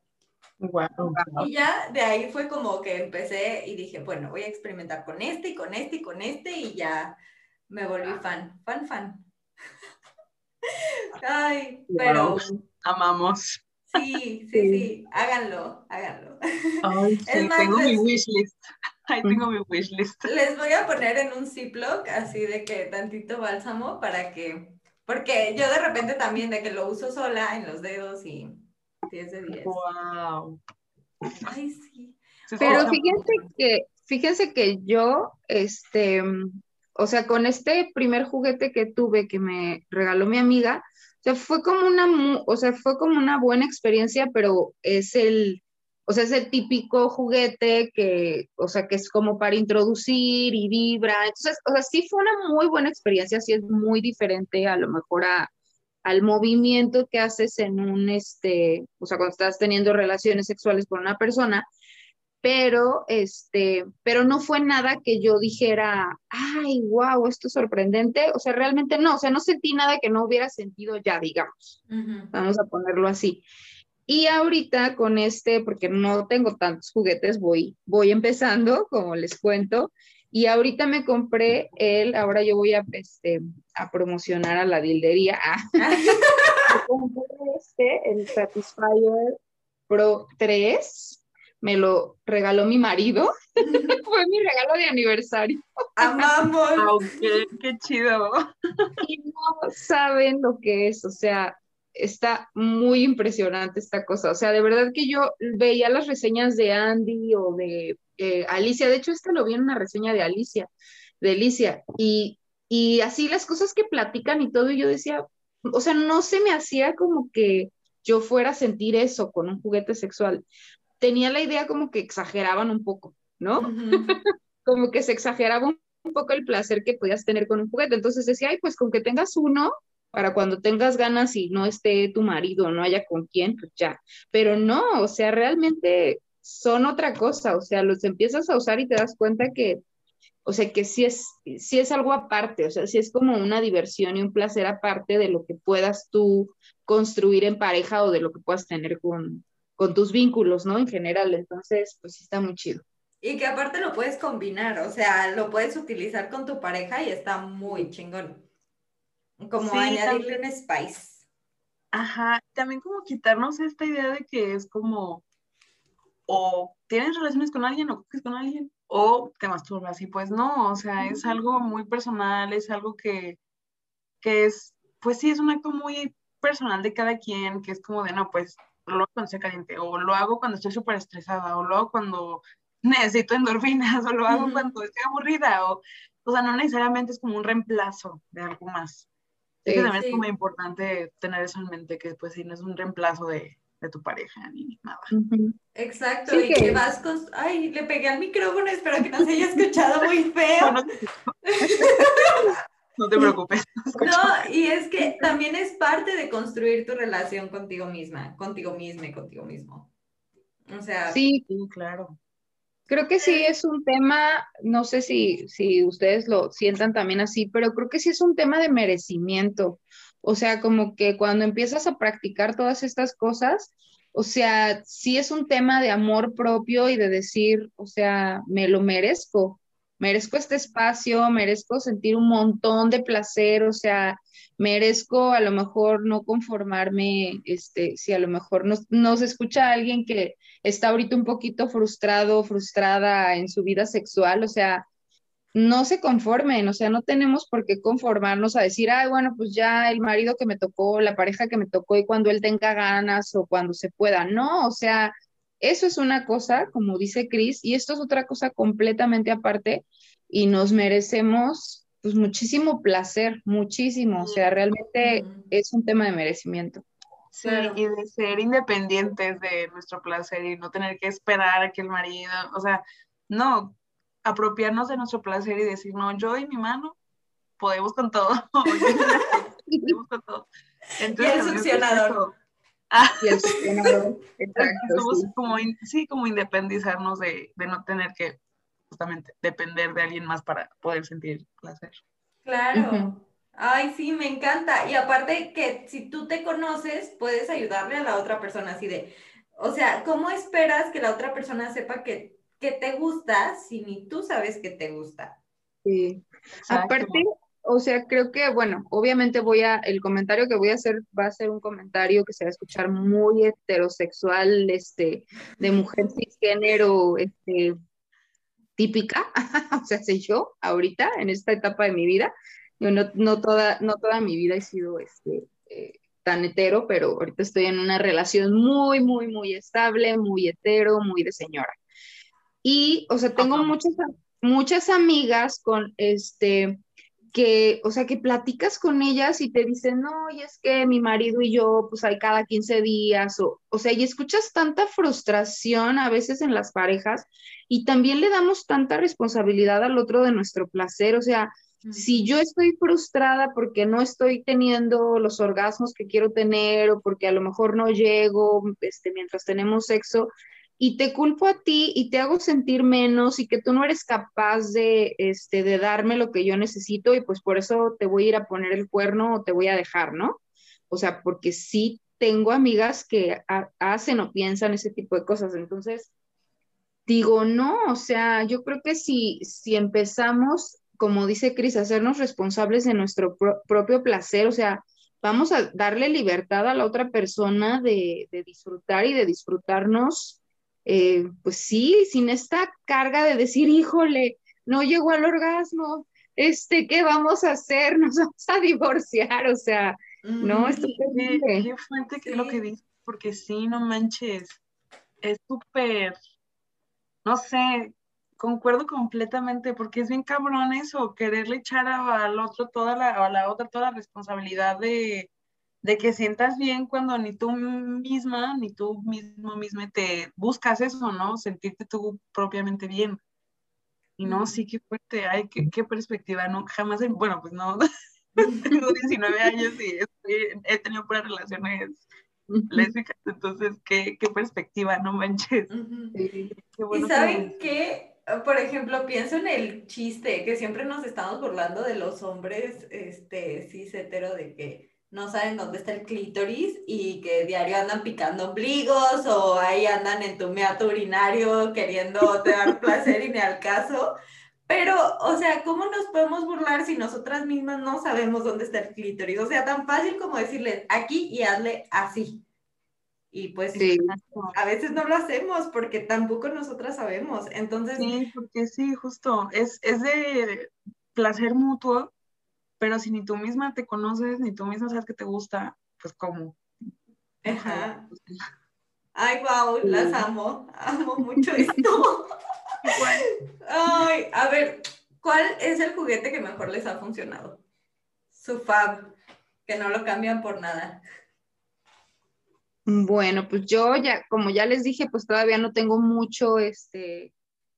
[1.45, 5.21] Y ya de ahí fue como que empecé y dije, bueno, voy a experimentar con
[5.21, 7.17] este y con este y con este y ya
[7.73, 9.25] me volví fan, fan, fan.
[11.27, 12.38] Ay, pero...
[12.83, 13.59] Amamos.
[13.95, 16.39] Sí, sí, sí, háganlo, háganlo.
[16.81, 18.57] Ay, sí, tengo mi wishlist.
[19.03, 20.23] Ahí tengo mi wishlist.
[20.23, 24.73] Les voy a poner en un Ziploc así de que tantito bálsamo para que,
[25.05, 28.49] porque yo de repente también de que lo uso sola en los dedos y
[29.12, 29.65] 10 de 10.
[29.65, 30.59] Wow.
[31.45, 32.17] Ay, sí.
[32.57, 36.23] Pero fíjense que, fíjense que yo, este,
[36.93, 40.84] o sea, con este primer juguete que tuve que me regaló mi amiga,
[41.19, 45.63] o sea, fue como una, o sea, fue como una buena experiencia, pero es el,
[46.06, 50.67] o sea, es el típico juguete que, o sea, que es como para introducir y
[50.67, 51.15] vibra.
[51.25, 54.89] Entonces, o sea, sí fue una muy buena experiencia, sí es muy diferente a lo
[54.89, 55.49] mejor a,
[56.03, 60.99] al movimiento que haces en un, este, o sea, cuando estás teniendo relaciones sexuales con
[60.99, 61.65] una persona,
[62.43, 68.39] pero este, pero no fue nada que yo dijera, ay, wow, esto es sorprendente, o
[68.39, 71.86] sea, realmente no, o sea, no sentí nada que no hubiera sentido ya, digamos,
[72.32, 73.45] vamos a ponerlo así.
[74.06, 79.93] Y ahorita con este, porque no tengo tantos juguetes, voy, voy empezando, como les cuento,
[80.29, 83.39] y ahorita me compré el, ahora yo voy a, este,
[83.73, 85.63] a promocionar a la dildería, ah.
[85.73, 87.23] me compré
[87.58, 89.38] este, el Satisfyer
[89.88, 91.22] Pro 3,
[91.63, 93.32] me lo regaló mi marido.
[94.04, 95.63] Fue mi regalo de aniversario.
[95.95, 97.04] Amamos.
[97.62, 98.32] qué chido.
[99.08, 101.58] y no saben lo que es, o sea,
[101.93, 104.32] está muy impresionante esta cosa.
[104.32, 108.89] O sea, de verdad que yo veía las reseñas de Andy o de eh, Alicia.
[108.89, 110.69] De hecho, este lo vi en una reseña de Alicia,
[111.21, 111.86] de Alicia.
[111.97, 115.26] Y, y así las cosas que platican y todo, y yo decía,
[115.71, 117.71] o sea, no se me hacía como que
[118.04, 120.43] yo fuera a sentir eso con un juguete sexual
[121.03, 123.59] tenía la idea como que exageraban un poco, ¿no?
[124.63, 127.95] como que se exageraba un poco el placer que podías tener con un juguete.
[127.95, 129.73] Entonces decía, ay, pues con que tengas uno,
[130.11, 133.99] para cuando tengas ganas y no esté tu marido, no haya con quién, pues ya.
[134.31, 138.87] Pero no, o sea, realmente son otra cosa, o sea, los empiezas a usar y
[138.87, 139.81] te das cuenta que,
[140.43, 143.59] o sea, que sí es, sí es algo aparte, o sea, sí es como una
[143.59, 148.21] diversión y un placer aparte de lo que puedas tú construir en pareja o de
[148.21, 149.43] lo que puedas tener con,
[149.75, 150.77] con tus vínculos, ¿no?
[150.77, 152.83] En general, entonces, pues está muy chido.
[153.21, 157.09] Y que aparte lo puedes combinar, o sea, lo puedes utilizar con tu pareja y
[157.09, 158.38] está muy chingón.
[159.49, 161.25] Como añadirle un spice.
[161.91, 165.23] Ajá, también como quitarnos esta idea de que es como
[166.25, 170.71] o tienes relaciones con alguien o coges con alguien o te masturbas y pues no,
[170.71, 173.39] o sea, es algo muy personal, es algo que,
[174.21, 178.03] que es, pues sí, es un acto muy personal de cada quien, que es como
[178.03, 181.57] de, no, pues lo hago cuando estoy caliente, o lo hago cuando estoy súper estresada,
[181.57, 182.41] o lo hago cuando
[182.81, 185.81] necesito endorfinas, o lo hago cuando estoy aburrida, o,
[186.25, 189.07] o sea, no necesariamente es como un reemplazo de algo más.
[189.65, 192.75] Sí, también es muy importante tener eso en mente, que pues sí, no es un
[192.75, 194.99] reemplazo de, de tu pareja ni nada.
[195.73, 196.71] Exacto, y que...
[196.71, 197.17] vas con...
[197.33, 200.71] Ay, le pegué al micrófono, espero que no se haya escuchado muy feo.
[200.71, 200.83] No
[203.10, 203.63] te preocupes.
[204.01, 209.07] No, y es que también es parte de construir tu relación contigo misma, contigo misma
[209.07, 209.91] y contigo mismo.
[210.78, 212.17] O sea, sí, claro.
[212.86, 217.47] Creo que sí es un tema, no sé si, si ustedes lo sientan también así,
[217.47, 219.80] pero creo que sí es un tema de merecimiento.
[220.22, 223.74] O sea, como que cuando empiezas a practicar todas estas cosas,
[224.11, 228.67] o sea, sí es un tema de amor propio y de decir, o sea, me
[228.67, 229.59] lo merezco
[230.04, 234.20] merezco este espacio, merezco sentir un montón de placer, o sea,
[234.58, 240.06] merezco a lo mejor no conformarme, este, si a lo mejor nos, nos escucha alguien
[240.06, 244.86] que está ahorita un poquito frustrado, frustrada en su vida sexual, o sea,
[245.54, 249.56] no se conformen, o sea, no tenemos por qué conformarnos a decir, ay, bueno, pues
[249.56, 252.74] ya el marido que me tocó, la pareja que me tocó y cuando él tenga
[252.74, 254.26] ganas o cuando se pueda.
[254.26, 255.14] No, o sea,
[255.64, 259.86] eso es una cosa, como dice Cris, y esto es otra cosa completamente aparte
[260.28, 266.84] y nos merecemos pues muchísimo placer, muchísimo, o sea, realmente es un tema de merecimiento.
[267.32, 267.47] Sí,
[267.78, 271.88] y de ser independientes de nuestro placer y no tener que esperar a que el
[271.88, 272.84] marido, o sea,
[273.30, 273.74] no,
[274.22, 276.97] apropiarnos de nuestro placer y decir, no, yo y mi mano
[277.57, 278.30] podemos con todo.
[278.51, 280.47] podemos con todo.
[280.99, 282.36] Entonces, y el succionador.
[282.95, 283.41] Ah, y el
[285.35, 288.39] como, sí, como independizarnos de, de no tener que
[288.87, 291.91] justamente depender de alguien más para poder sentir placer.
[292.43, 293.19] Claro.
[293.53, 294.87] Ay, sí, me encanta.
[294.89, 299.15] Y aparte que si tú te conoces, puedes ayudarle a la otra persona así de,
[299.57, 302.33] o sea, ¿cómo esperas que la otra persona sepa que
[302.63, 305.37] que te gusta si ni tú sabes que te gusta.
[305.83, 306.23] Sí.
[306.69, 307.25] Aparte,
[307.66, 311.28] o sea, creo que, bueno, obviamente voy a, el comentario que voy a hacer va
[311.28, 315.24] a ser un comentario que se va a escuchar muy heterosexual, este,
[315.59, 317.76] de mujer cisgénero, este,
[318.76, 319.32] típica,
[319.82, 322.34] o sea, soy yo ahorita, en esta etapa de mi vida.
[322.80, 325.93] Yo no, no, toda, no toda mi vida he sido, este, eh,
[326.24, 331.24] tan hetero, pero ahorita estoy en una relación muy, muy, muy estable, muy hetero, muy
[331.24, 331.72] de señora.
[332.61, 333.93] Y, o sea, tengo muchas,
[334.41, 336.82] muchas amigas con este
[337.34, 341.01] que, o sea, que platicas con ellas y te dicen, no, y es que mi
[341.01, 345.97] marido y yo, pues hay cada 15 días, o, o sea, y escuchas tanta frustración
[345.97, 347.25] a veces en las parejas
[347.67, 351.51] y también le damos tanta responsabilidad al otro de nuestro placer, o sea,
[351.91, 357.27] si yo estoy frustrada porque no estoy teniendo los orgasmos que quiero tener o porque
[357.27, 360.29] a lo mejor no llego este, mientras tenemos sexo,
[360.86, 364.03] y te culpo a ti y te hago sentir menos y que tú no eres
[364.03, 368.25] capaz de, este, de darme lo que yo necesito y pues por eso te voy
[368.25, 370.41] a ir a poner el cuerno o te voy a dejar, ¿no?
[370.89, 373.43] O sea, porque sí tengo amigas que
[373.79, 375.55] hacen o piensan ese tipo de cosas.
[375.55, 376.11] Entonces,
[377.07, 382.17] digo, no, o sea, yo creo que si, si empezamos, como dice Cris, a hacernos
[382.17, 383.38] responsables de nuestro
[383.69, 384.84] propio placer, o sea,
[385.21, 390.41] vamos a darle libertad a la otra persona de, de disfrutar y de disfrutarnos
[390.86, 397.03] eh, pues sí, sin esta carga de decir, híjole, no llegó al orgasmo, este, ¿qué
[397.03, 397.97] vamos a hacer?
[397.99, 402.61] Nos vamos a divorciar, o sea, no, esto qué, qué fuerte que es lo que
[402.61, 404.49] dices, porque sí, no manches,
[405.21, 406.15] es súper,
[407.25, 407.93] no sé,
[408.38, 413.49] concuerdo completamente, porque es bien cabrón eso, quererle echar al otro toda la, a la
[413.49, 415.29] otra toda la responsabilidad de,
[415.84, 421.11] de que sientas bien cuando ni tú misma, ni tú mismo mismo te buscas eso,
[421.11, 421.38] ¿no?
[421.38, 423.19] Sentirte tú propiamente bien.
[424.17, 427.77] Y no, sí, qué fuerte, ay, qué, perspectiva, no, jamás, bueno, pues no,
[428.63, 429.99] tengo 19 años y
[430.63, 432.07] he tenido puras relaciones
[432.47, 435.67] lésbicas, entonces, qué, perspectiva, no manches.
[435.69, 438.15] y saben qué,
[438.45, 443.67] por ejemplo, pienso en el chiste, que siempre nos estamos burlando de los hombres, este,
[443.69, 448.49] cis hetero, de que no saben dónde está el clítoris y que diario andan picando
[448.49, 453.59] ombligos o ahí andan en tu meato urinario queriendo te dar placer y ni al
[453.59, 454.16] caso.
[454.66, 458.95] Pero, o sea, ¿cómo nos podemos burlar si nosotras mismas no sabemos dónde está el
[458.95, 459.38] clítoris?
[459.38, 462.43] O sea, tan fácil como decirles aquí y hazle así.
[463.30, 463.76] Y pues
[464.55, 467.45] a veces no lo hacemos porque tampoco nosotras sabemos.
[467.51, 467.97] Entonces.
[467.99, 469.47] Sí, porque sí, justo.
[469.51, 470.70] Es, es de
[471.14, 472.11] placer mutuo
[472.84, 476.13] pero si ni tú misma te conoces, ni tú misma sabes que te gusta, pues
[476.15, 476.57] ¿cómo?
[477.41, 478.09] Ajá.
[479.13, 482.27] Ay, wow, las amo, amo mucho esto.
[483.69, 484.81] Ay, a ver,
[485.21, 487.57] ¿cuál es el juguete que mejor les ha funcionado?
[488.29, 489.15] Su fab,
[489.65, 491.01] que no lo cambian por nada.
[492.84, 497.34] Bueno, pues yo ya, como ya les dije, pues todavía no tengo mucho, este,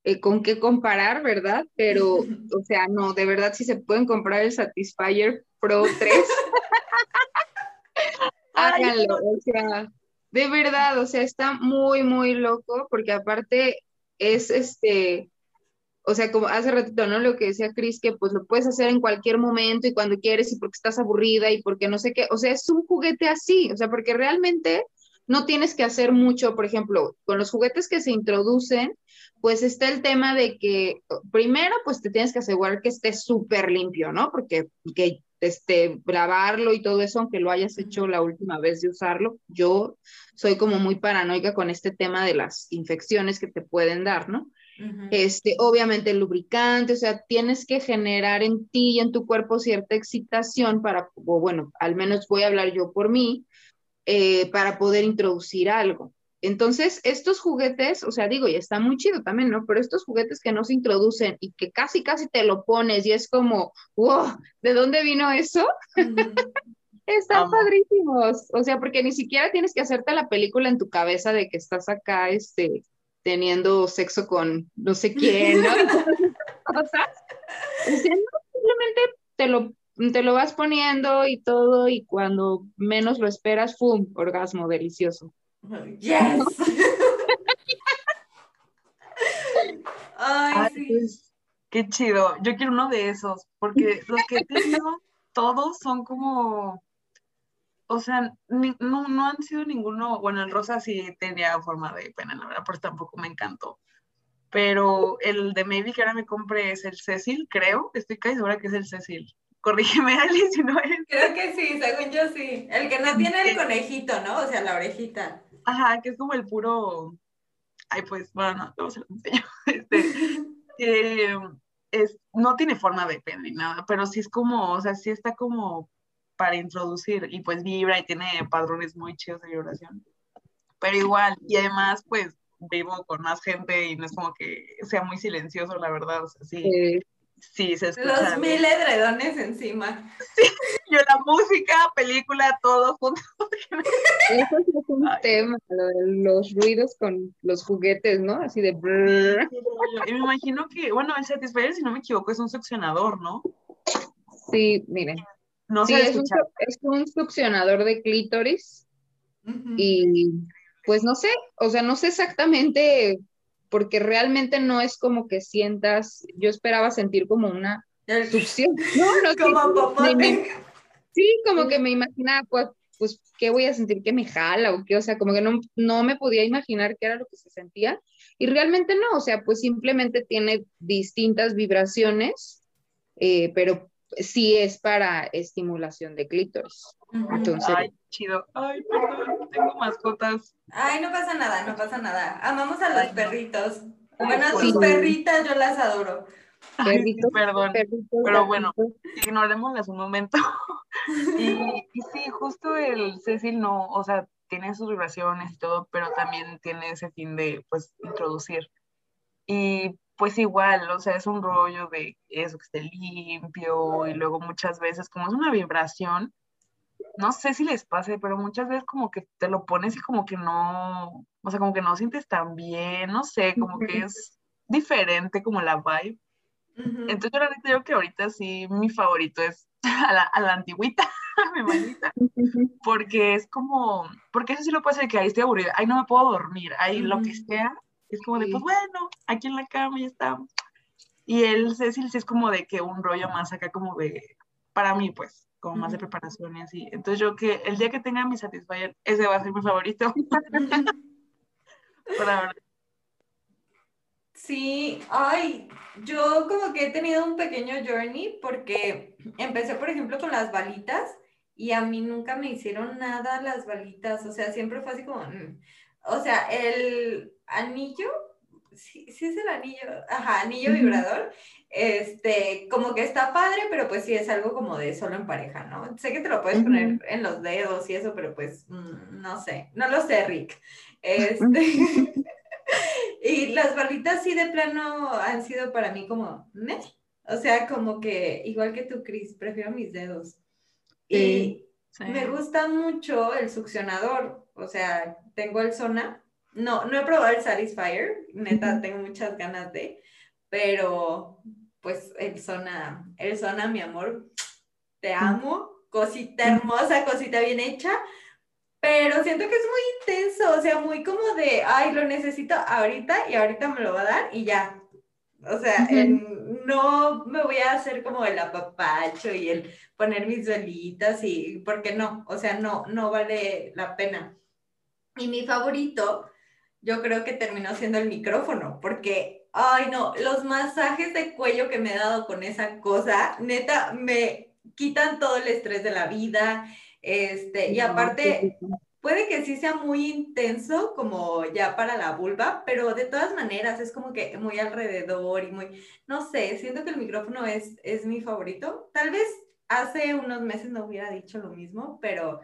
[0.05, 1.65] eh, con qué comparar, ¿verdad?
[1.75, 6.13] Pero, o sea, no, de verdad, si se pueden comprar el Satisfyer Pro 3,
[8.53, 9.91] háganlo, o sea,
[10.29, 13.79] de verdad, o sea, está muy, muy loco, porque aparte
[14.19, 15.31] es este,
[16.03, 17.17] o sea, como hace ratito, ¿no?
[17.17, 20.53] Lo que decía Cris, que pues lo puedes hacer en cualquier momento y cuando quieres
[20.53, 23.71] y porque estás aburrida y porque no sé qué, o sea, es un juguete así,
[23.71, 24.83] o sea, porque realmente
[25.27, 28.95] no tienes que hacer mucho, por ejemplo, con los juguetes que se introducen,
[29.41, 31.01] pues está el tema de que
[31.31, 34.31] primero, pues te tienes que asegurar que esté súper limpio, ¿no?
[34.31, 38.89] Porque que este, lavarlo y todo eso, aunque lo hayas hecho la última vez de
[38.89, 39.97] usarlo, yo
[40.35, 44.49] soy como muy paranoica con este tema de las infecciones que te pueden dar, ¿no?
[45.11, 49.59] este, obviamente el lubricante, o sea, tienes que generar en ti y en tu cuerpo
[49.59, 53.45] cierta excitación para, o bueno, al menos voy a hablar yo por mí,
[54.05, 56.13] eh, para poder introducir algo.
[56.41, 59.65] Entonces, estos juguetes, o sea, digo, y está muy chido también, ¿no?
[59.65, 63.13] Pero estos juguetes que no se introducen y que casi, casi te lo pones y
[63.13, 65.65] es como, wow, ¿de dónde vino eso?
[67.07, 68.47] Están padrísimos.
[68.53, 71.57] O sea, porque ni siquiera tienes que hacerte la película en tu cabeza de que
[71.57, 72.83] estás acá, este,
[73.23, 75.69] teniendo sexo con no sé quién, ¿no?
[76.65, 77.09] cosas.
[77.85, 79.01] simplemente
[79.35, 84.07] te lo, te lo vas poniendo y todo, y cuando menos lo esperas, ¡pum!
[84.15, 85.33] Orgasmo delicioso.
[85.99, 86.45] Yes.
[90.17, 90.87] Ay, sí.
[90.87, 91.33] Pues,
[91.69, 92.35] qué chido.
[92.41, 94.97] Yo quiero uno de esos, porque los que he tenido,
[95.33, 96.81] todos son como
[97.87, 102.35] o sea, no, no han sido ninguno, bueno, el rosa sí tenía forma de pena,
[102.35, 103.79] la verdad, pero tampoco me encantó.
[104.49, 108.57] Pero el de Maybe que ahora me compré es el Cecil, creo, estoy casi segura
[108.57, 109.35] que es el Cecil.
[109.65, 111.07] Corrígeme, Alice, si no es.
[111.07, 112.67] Creo que sí, según yo sí.
[112.69, 114.37] El que no tiene el conejito, ¿no?
[114.37, 115.41] O sea, la orejita.
[115.65, 117.17] Ajá, que es como el puro.
[117.89, 119.43] Ay, pues, bueno, no, luego se lo enseño.
[120.77, 121.35] Este,
[121.89, 125.09] es, no tiene forma de pena ni nada, pero sí es como, o sea, sí
[125.09, 125.89] está como
[126.35, 130.05] para introducir y pues vibra y tiene padrones muy chidos de vibración.
[130.77, 135.03] Pero igual, y además pues vivo con más gente y no es como que sea
[135.03, 136.61] muy silencioso, la verdad, o sea, sí.
[136.61, 136.99] sí.
[137.39, 138.31] Se escucha.
[138.31, 140.11] Los mil edredones encima.
[140.35, 140.43] Sí,
[140.91, 143.21] yo la música, película, todo junto.
[144.29, 148.41] Eso es un tema, los ruidos con los juguetes, ¿no?
[148.41, 148.69] Así de...
[150.07, 153.41] Y me imagino que, bueno, el Satisfyer, si no me equivoco, es un succionador, ¿no?
[154.51, 155.17] Sí, miren,
[155.67, 156.23] no sí, es un,
[156.59, 158.87] es un, succionador de clítoris
[159.77, 160.31] y
[160.85, 163.19] pues no sé, o sea, no sé exactamente
[163.75, 167.85] porque realmente no es como que sientas, yo esperaba sentir como una
[168.31, 168.73] succión.
[168.97, 169.93] No, no como
[171.11, 174.85] Sí, como que me imaginaba, pues, pues, ¿qué voy a sentir que me jala o
[174.85, 174.95] qué?
[174.95, 177.99] O sea, como que no, no me podía imaginar qué era lo que se sentía.
[178.37, 182.63] Y realmente no, o sea, pues simplemente tiene distintas vibraciones,
[183.17, 186.95] eh, pero sí es para estimulación de clítoris.
[187.11, 188.45] Entonces, Ay, chido.
[188.53, 189.24] Ay, perdón,
[189.55, 190.55] tengo mascotas.
[190.71, 192.39] Ay, no pasa nada, no pasa nada.
[192.43, 193.81] Amamos a los perritos.
[194.17, 196.25] Bueno, a tus perritas yo las adoro.
[196.77, 197.73] Perritos, perdón,
[198.23, 198.73] pero bueno,
[199.25, 200.37] ignorémoslas un momento.
[201.37, 206.11] y, y, sí, justo el Cecil no, o sea, tiene sus vibraciones y todo, pero
[206.15, 208.69] también tiene ese fin de, pues, introducir.
[209.47, 214.39] Y pues igual, o sea, es un rollo de eso, que esté limpio y luego
[214.39, 216.33] muchas veces como es una vibración,
[217.17, 220.25] no sé si les pase, pero muchas veces como que te lo pones y como
[220.25, 224.39] que no, o sea, como que no sientes tan bien, no sé, como que es
[224.67, 226.19] diferente como la vibe.
[226.77, 230.53] Entonces yo la neta digo que ahorita sí mi favorito es a la, a la
[230.53, 231.09] antigüita,
[231.55, 232.11] mi manita,
[232.83, 235.95] porque es como, porque eso sí lo puede ser que ahí estoy aburrida, ahí no
[235.95, 237.73] me puedo dormir, ahí lo que sea,
[238.09, 240.53] es como de, pues bueno, aquí en la cama ya estamos.
[241.25, 244.37] Y el Cecil sí es como de que un rollo más acá como de,
[244.73, 246.87] para mí pues, como más de preparación y así.
[246.91, 250.13] Entonces yo que el día que tenga mi Satisfyer, ese va a ser mi favorito.
[252.19, 252.53] para
[254.35, 255.67] Sí, ay,
[256.03, 261.09] yo como que he tenido un pequeño journey porque empecé, por ejemplo, con las balitas
[261.55, 265.21] y a mí nunca me hicieron nada las balitas, o sea, siempre fue así como,
[265.21, 265.59] mm".
[266.03, 268.07] o sea, el, anillo,
[268.75, 271.31] sí, sí es el anillo, ajá, anillo vibrador,
[271.69, 275.65] este, como que está padre, pero pues sí es algo como de solo en pareja,
[275.65, 275.97] ¿no?
[275.97, 279.41] Sé que te lo puedes poner en los dedos y eso, pero pues mm, no
[279.41, 280.59] sé, no lo sé, Rick.
[281.01, 281.45] Este,
[283.23, 286.79] y las balitas sí de plano han sido para mí como, ¿me?
[287.27, 290.37] O sea, como que igual que tú, Cris, prefiero mis dedos.
[291.07, 291.65] Y
[291.99, 296.24] me gusta mucho el succionador, o sea, tengo el Sona
[296.55, 300.01] no, no he probado el Satisfyer, neta, tengo muchas ganas de,
[300.49, 301.41] pero
[301.81, 304.31] pues el Sona, el Sona, mi amor,
[305.01, 307.91] te amo, cosita hermosa, cosita bien hecha,
[308.79, 313.29] pero siento que es muy intenso, o sea, muy como de, ay, lo necesito ahorita
[313.29, 314.81] y ahorita me lo va a dar y ya.
[315.47, 315.87] O sea,
[316.65, 321.93] no me voy a hacer como el apapacho y el poner mis velitas y, porque
[321.93, 324.35] no, o sea, no, no vale la pena.
[325.17, 326.29] Y mi favorito
[326.85, 331.79] yo creo que terminó siendo el micrófono, porque, ay no, los masajes de cuello que
[331.79, 336.67] me he dado con esa cosa, neta, me quitan todo el estrés de la vida,
[337.01, 338.57] este, y aparte,
[339.01, 343.79] puede que sí sea muy intenso como ya para la vulva, pero de todas maneras
[343.79, 348.05] es como que muy alrededor y muy, no sé, siento que el micrófono es, es
[348.05, 348.89] mi favorito.
[348.93, 349.27] Tal vez
[349.67, 352.41] hace unos meses no hubiera dicho lo mismo, pero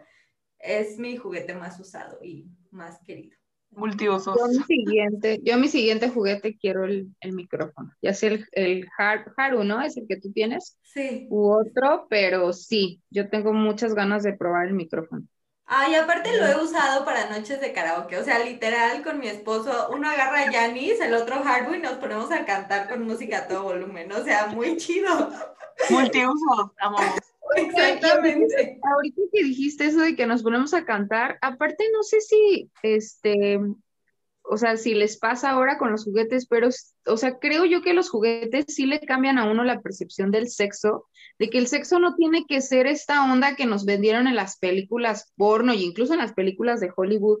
[0.58, 3.41] es mi juguete más usado y más querido.
[3.74, 4.36] Multiusos.
[4.38, 7.92] Yo mi siguiente, yo mi siguiente juguete quiero el, el micrófono.
[8.02, 8.88] Ya sea el, el
[9.36, 9.80] Haru, ¿no?
[9.80, 10.78] Es el que tú tienes.
[10.82, 11.26] Sí.
[11.30, 15.26] U otro, pero sí, yo tengo muchas ganas de probar el micrófono.
[15.64, 19.88] Ay, aparte lo he usado para noches de karaoke, o sea, literal con mi esposo,
[19.90, 23.48] uno agarra a Yanis, el otro Harbu y nos ponemos a cantar con música a
[23.48, 25.30] todo volumen, o sea, muy chido.
[25.88, 27.31] Multiusos, amamos.
[27.56, 28.78] Exactamente.
[28.82, 33.60] Ahorita que dijiste eso de que nos ponemos a cantar, aparte no sé si, este,
[34.42, 36.68] o sea, si les pasa ahora con los juguetes, pero,
[37.06, 40.48] o sea, creo yo que los juguetes sí le cambian a uno la percepción del
[40.48, 41.06] sexo,
[41.38, 44.58] de que el sexo no tiene que ser esta onda que nos vendieron en las
[44.58, 47.40] películas porno y incluso en las películas de Hollywood,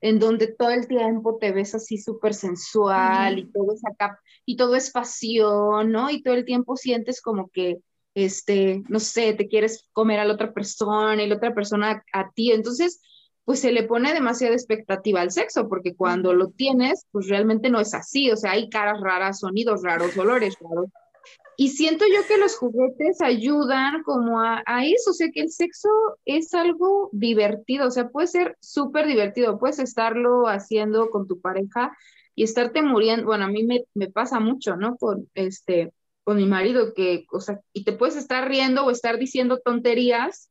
[0.00, 4.56] en donde todo el tiempo te ves así súper sensual y todo es acá, y
[4.56, 6.10] todo es pasión, ¿no?
[6.10, 7.78] Y todo el tiempo sientes como que
[8.14, 12.30] este, no sé, te quieres comer a la otra persona y la otra persona a,
[12.32, 12.52] ti.
[12.52, 13.00] Entonces,
[13.44, 17.80] pues se le pone demasiada expectativa al sexo, porque cuando lo tienes, pues realmente no
[17.80, 18.30] es así.
[18.30, 20.90] O sea, hay caras raras, sonidos raros, olores raros.
[21.56, 25.50] Y siento yo que los juguetes ayudan como a, a eso, o sea, que el
[25.50, 25.88] sexo
[26.24, 31.96] es algo divertido, o sea, puede ser súper divertido, puedes estarlo haciendo con tu pareja
[32.34, 34.96] y estarte muriendo, bueno, a mí me, me pasa mucho, ¿no?
[34.96, 35.92] Con este,
[36.24, 40.50] con mi marido, que, o sea, y te puedes estar riendo o estar diciendo tonterías,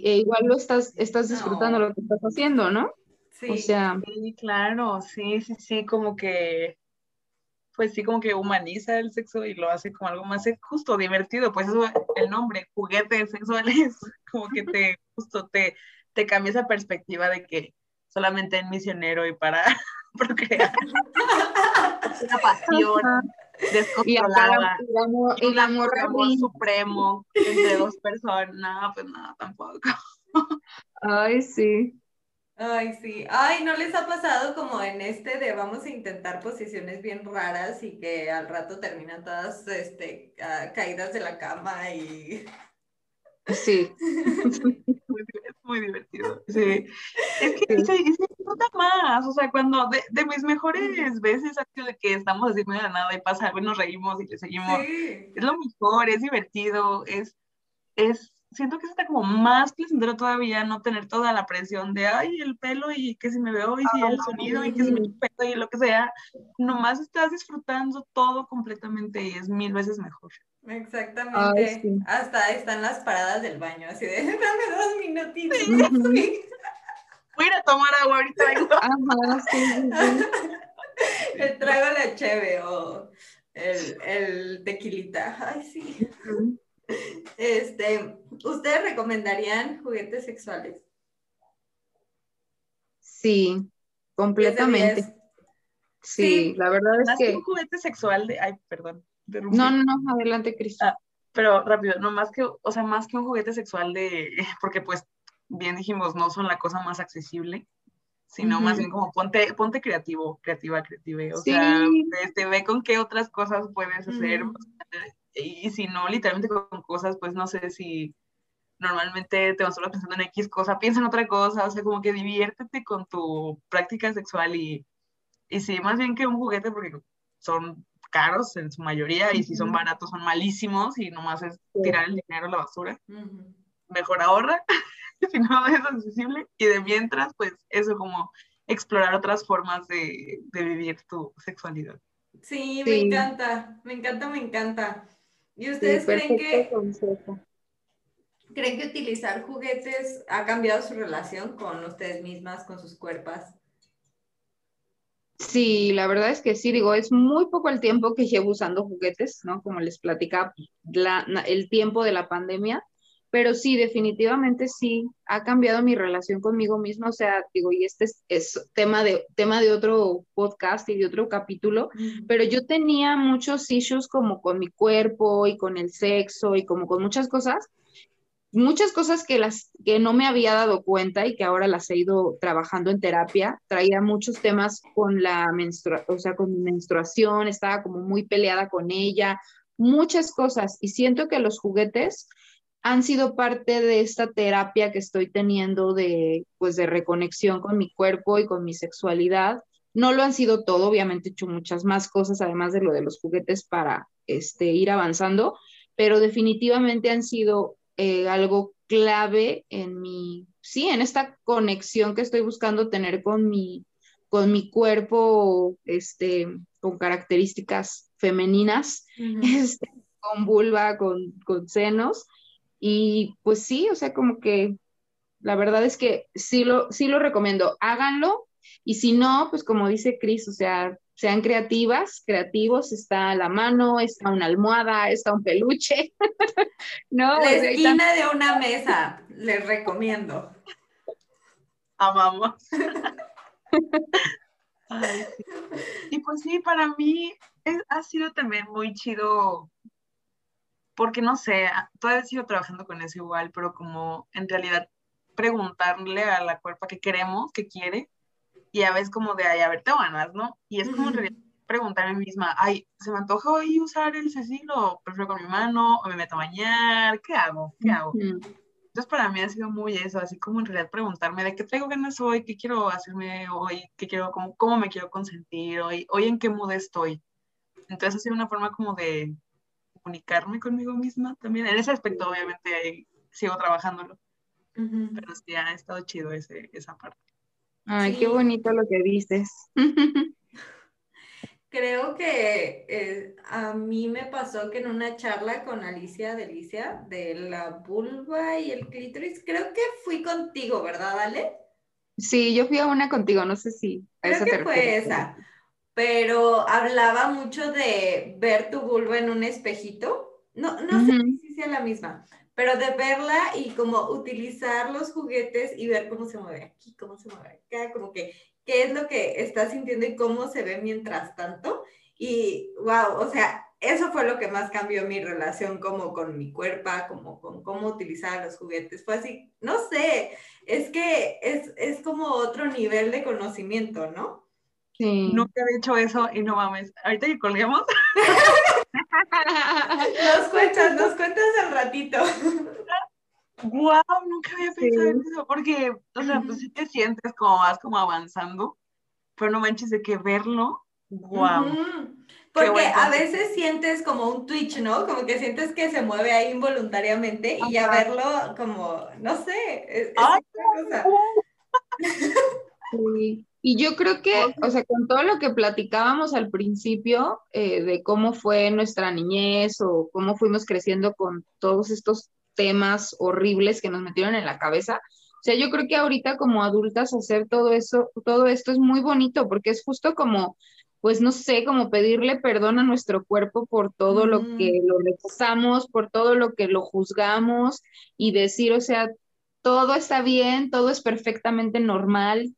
[0.00, 2.92] e igual lo estás, estás disfrutando lo que estás haciendo, ¿no?
[3.32, 3.50] Sí.
[3.50, 6.78] O sea, Sí, claro, sí, sí, sí, como que,
[7.74, 11.52] pues sí, como que humaniza el sexo y lo hace como algo más justo, divertido,
[11.52, 11.84] pues eso,
[12.16, 13.96] el nombre, juguetes sexuales,
[14.32, 15.76] como que te, justo te,
[16.12, 17.74] te cambia esa perspectiva de que
[18.08, 19.62] solamente es misionero y para
[20.14, 20.72] procrear.
[22.10, 23.02] Es una pasión
[23.72, 24.76] descontrolada.
[24.80, 26.40] el amor, el un amor amor reina.
[26.40, 28.54] supremo entre dos personas.
[28.54, 29.80] No, pues no, tampoco.
[31.02, 32.00] Ay, sí.
[32.56, 33.24] Ay, sí.
[33.30, 37.82] Ay, ¿no les ha pasado como en este de vamos a intentar posiciones bien raras
[37.84, 42.44] y que al rato terminan todas este, ah, caídas de la cama y...
[43.46, 43.92] Sí.
[45.68, 46.42] Muy, divertido.
[46.48, 46.86] Sí.
[47.40, 49.26] Es que se, disfruta más.
[49.26, 51.56] O sea, cuando de, de mis mejores veces,
[52.00, 54.38] que estamos así medio de la nada y pasa algo y nos reímos y le
[54.38, 54.80] seguimos.
[54.80, 55.32] Sí.
[55.36, 57.36] Es lo mejor, es divertido, es,
[57.96, 62.40] es, siento que está como más placentero todavía no tener toda la presión de, ay,
[62.40, 65.02] el pelo y que si me veo y si el sonido y que si me
[65.02, 66.12] chupeto y lo que sea.
[66.58, 70.32] Nomás estás disfrutando todo completamente y es mil veces mejor.
[70.66, 71.38] Exactamente.
[71.38, 71.98] Ay, sí.
[72.06, 75.68] Hasta están las paradas del baño, así de, dame dos minutitos.
[75.68, 76.12] Ujú.
[76.12, 76.40] Sí.
[77.36, 78.44] Voy a ir a tomar agua ahorita.
[78.46, 78.74] vengo.
[78.74, 80.24] Ajá, sí, sí, sí.
[81.34, 83.08] El trago la cheve o
[83.54, 85.36] el, el tequilita.
[85.38, 86.08] Ay, sí.
[87.36, 90.76] Este, ¿ustedes recomendarían juguetes sexuales?
[93.00, 93.70] Sí, 10 de
[94.16, 94.94] completamente.
[95.02, 95.06] 10.
[96.00, 96.54] Sí, Sí.
[96.56, 97.36] la verdad es Más que que...
[97.36, 99.04] un juguete sexual de, ay, perdón.
[99.26, 100.78] No, no, no, adelante, Cris.
[100.80, 100.96] Ah,
[101.32, 104.30] pero rápido, no más que, o sea, más que un juguete sexual de,
[104.62, 105.04] porque pues,
[105.48, 107.66] bien dijimos, no son la cosa más accesible,
[108.26, 111.50] sino más bien como ponte, ponte creativo, creativa, creative, o Sí.
[111.52, 111.82] sea,
[112.22, 114.42] este, ve con qué otras cosas puedes hacer,
[115.38, 118.14] y si no, literalmente con cosas, pues no sé si
[118.78, 122.00] normalmente te vas solo pensando en X cosa, piensa en otra cosa, o sea, como
[122.00, 124.86] que diviértete con tu práctica sexual y,
[125.48, 126.92] y sí, más bien que un juguete, porque
[127.38, 132.08] son caros en su mayoría y si son baratos son malísimos y nomás es tirar
[132.08, 133.00] el dinero a la basura.
[133.88, 134.62] Mejor ahorra,
[135.30, 136.46] si no es accesible.
[136.56, 138.30] Y de mientras, pues eso como
[138.66, 141.98] explorar otras formas de, de vivir tu sexualidad.
[142.42, 145.08] Sí, me encanta, me encanta, me encanta.
[145.58, 147.38] ¿Y Sí, ustedes creen que, consejo.
[148.54, 153.40] creen que utilizar juguetes ha cambiado su relación con ustedes mismas, con sus cuerpos?
[155.38, 158.84] Sí, la verdad es que sí, digo, es muy poco el tiempo que llevo usando
[158.84, 159.62] juguetes, ¿no?
[159.62, 160.52] Como les platicaba,
[160.92, 162.82] la- el tiempo de la pandemia,
[163.30, 168.06] pero sí, definitivamente sí, ha cambiado mi relación conmigo misma, o sea, digo, y este
[168.06, 171.90] es, es tema de, tema de otro podcast y de otro capítulo,
[172.26, 176.86] pero yo tenía muchos issues como con mi cuerpo y con el sexo y como
[176.86, 177.68] con muchas cosas,
[178.50, 181.96] muchas cosas que las que no me había dado cuenta y que ahora las he
[181.96, 183.60] ido trabajando en terapia.
[183.66, 188.68] Traía muchos temas con la menstrua, o sea, con mi menstruación, estaba como muy peleada
[188.68, 189.40] con ella,
[189.76, 192.28] muchas cosas y siento que los juguetes
[192.82, 197.92] han sido parte de esta terapia que estoy teniendo de, pues, de reconexión con mi
[197.92, 199.62] cuerpo y con mi sexualidad.
[199.94, 203.02] No lo han sido todo, obviamente he hecho muchas más cosas, además de lo de
[203.02, 205.58] los juguetes para este, ir avanzando,
[205.96, 212.40] pero definitivamente han sido eh, algo clave en mi, sí, en esta conexión que estoy
[212.40, 213.84] buscando tener con mi,
[214.28, 216.46] con mi cuerpo, este,
[216.80, 219.06] con características femeninas,
[219.42, 222.26] este, con vulva, con, con senos.
[222.80, 224.76] Y pues sí, o sea, como que
[225.40, 228.48] la verdad es que sí lo, sí lo recomiendo, háganlo.
[228.84, 233.98] Y si no, pues como dice Cris, o sea, sean creativas, creativos, está la mano,
[234.00, 236.14] está una almohada, está un peluche.
[237.10, 240.52] no, la esquina de una mesa, les recomiendo.
[241.96, 242.54] Amamos.
[246.10, 247.34] Y pues sí, para mí
[247.88, 249.70] ha sido también muy chido,
[250.98, 251.70] porque no sé,
[252.00, 254.88] todavía sigo trabajando con eso igual, pero como en realidad
[255.36, 258.10] preguntarle a la cuerpa qué queremos, qué quiere,
[258.72, 260.58] y a veces como de, ay, a ver, te ganas, ¿no?
[260.68, 261.12] Y es como
[261.66, 265.40] preguntarme a mí misma, ay, ¿se me antoja hoy usar el Cecil o prefiero con
[265.40, 267.20] mi mano o me meto a bañar?
[267.20, 267.76] ¿Qué hago?
[267.78, 268.12] ¿Qué hago?
[268.18, 271.86] Entonces para mí ha sido muy eso, así como en realidad preguntarme de qué traigo
[271.86, 276.24] ganas hoy, qué quiero hacerme hoy, qué quiero, cómo, cómo me quiero consentir hoy, hoy
[276.24, 277.22] en qué mood estoy.
[277.88, 279.36] Entonces ha sido una forma como de
[280.00, 281.66] comunicarme conmigo misma también.
[281.66, 284.18] En ese aspecto obviamente sigo trabajándolo,
[284.74, 287.18] pero sí ha estado chido ese, esa parte.
[287.86, 289.50] Ay, qué bonito lo que dices.
[291.70, 297.34] Creo que eh, a mí me pasó que en una charla con Alicia Delicia de
[297.34, 301.52] la vulva y el clítoris, creo que fui contigo, ¿verdad, Ale?
[302.16, 304.06] Sí, yo fui a una contigo, no sé si.
[304.22, 305.36] creo que fue esa.
[305.98, 310.44] Pero hablaba mucho de ver tu vulva en un espejito.
[310.54, 312.24] No, no sé si sea la misma,
[312.54, 317.18] pero de verla y como utilizar los juguetes y ver cómo se mueve aquí, cómo
[317.18, 318.32] se mueve acá, como que
[318.64, 321.82] qué es lo que estás sintiendo y cómo se ve mientras tanto.
[322.16, 326.52] Y wow, o sea, eso fue lo que más cambió mi relación como con mi
[326.52, 329.04] cuerpo, como con cómo utilizar los juguetes.
[329.04, 330.30] Fue así, no sé,
[330.64, 334.47] es que es, es como otro nivel de conocimiento, ¿no?
[334.98, 335.30] Sí.
[335.32, 336.92] Nunca he hecho eso y no mames.
[337.04, 337.82] Ahorita que colguemos.
[340.36, 342.18] nos cuentas, nos cuentas al ratito.
[343.62, 347.78] Wow, nunca había pensado en eso, porque, o sea, pues sí te sientes como vas
[347.80, 348.78] como avanzando,
[349.34, 351.64] pero no manches de que verlo, wow.
[352.52, 355.06] Porque a veces sientes como un twitch, ¿no?
[355.06, 358.22] Como que sientes que se mueve ahí involuntariamente y ya verlo
[358.56, 361.04] como, no sé, es, cosa.
[362.90, 363.44] Sí.
[363.70, 368.02] Y yo creo que, o sea, con todo lo que platicábamos al principio eh, de
[368.02, 374.00] cómo fue nuestra niñez o cómo fuimos creciendo con todos estos temas horribles que nos
[374.00, 378.10] metieron en la cabeza, o sea, yo creo que ahorita como adultas hacer todo eso,
[378.24, 380.56] todo esto es muy bonito porque es justo como,
[381.02, 385.88] pues no sé, como pedirle perdón a nuestro cuerpo por todo lo que lo rechazamos,
[385.88, 387.82] por todo lo que lo juzgamos
[388.16, 389.10] y decir, o sea,
[389.60, 392.54] todo está bien, todo es perfectamente normal,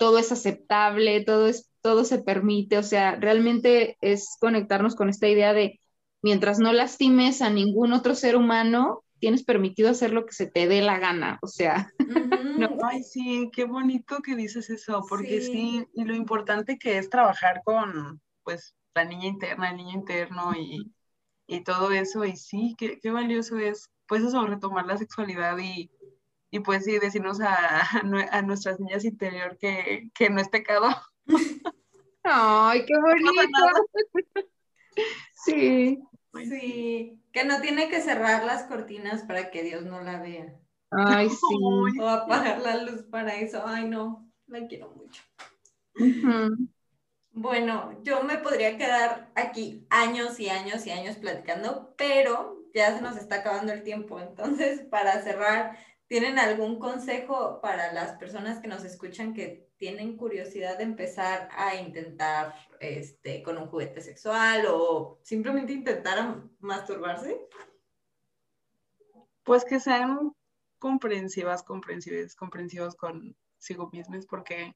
[0.00, 5.28] todo es aceptable, todo, es, todo se permite, o sea, realmente es conectarnos con esta
[5.28, 5.78] idea de
[6.22, 10.68] mientras no lastimes a ningún otro ser humano, tienes permitido hacer lo que se te
[10.68, 11.92] dé la gana, o sea.
[12.82, 15.86] Ay, sí, qué bonito que dices eso, porque sí.
[15.92, 20.94] y lo importante que es trabajar con, pues, la niña interna, el niño interno y,
[21.46, 25.90] y todo eso, y sí, qué, qué valioso es, pues, eso, retomar la sexualidad y,
[26.50, 30.88] y pues sí, decirnos a, a, nuestras niñas interior que, que, no es pecado.
[32.22, 33.60] Ay, qué bonito.
[35.44, 35.98] sí.
[36.34, 40.54] Sí, que no tiene que cerrar las cortinas para que Dios no la vea.
[40.90, 42.00] Ay, sí.
[42.00, 43.62] O apagar la luz para eso.
[43.64, 45.22] Ay, no, la quiero mucho.
[47.32, 53.02] Bueno, yo me podría quedar aquí años y años y años platicando, pero ya se
[53.02, 54.20] nos está acabando el tiempo.
[54.20, 55.78] Entonces, para cerrar,
[56.10, 61.76] ¿Tienen algún consejo para las personas que nos escuchan que tienen curiosidad de empezar a
[61.76, 67.40] intentar este, con un juguete sexual o simplemente intentar masturbarse?
[69.44, 70.32] Pues que sean
[70.80, 74.74] comprensivas, comprensivas, comprensivos consigo mismos porque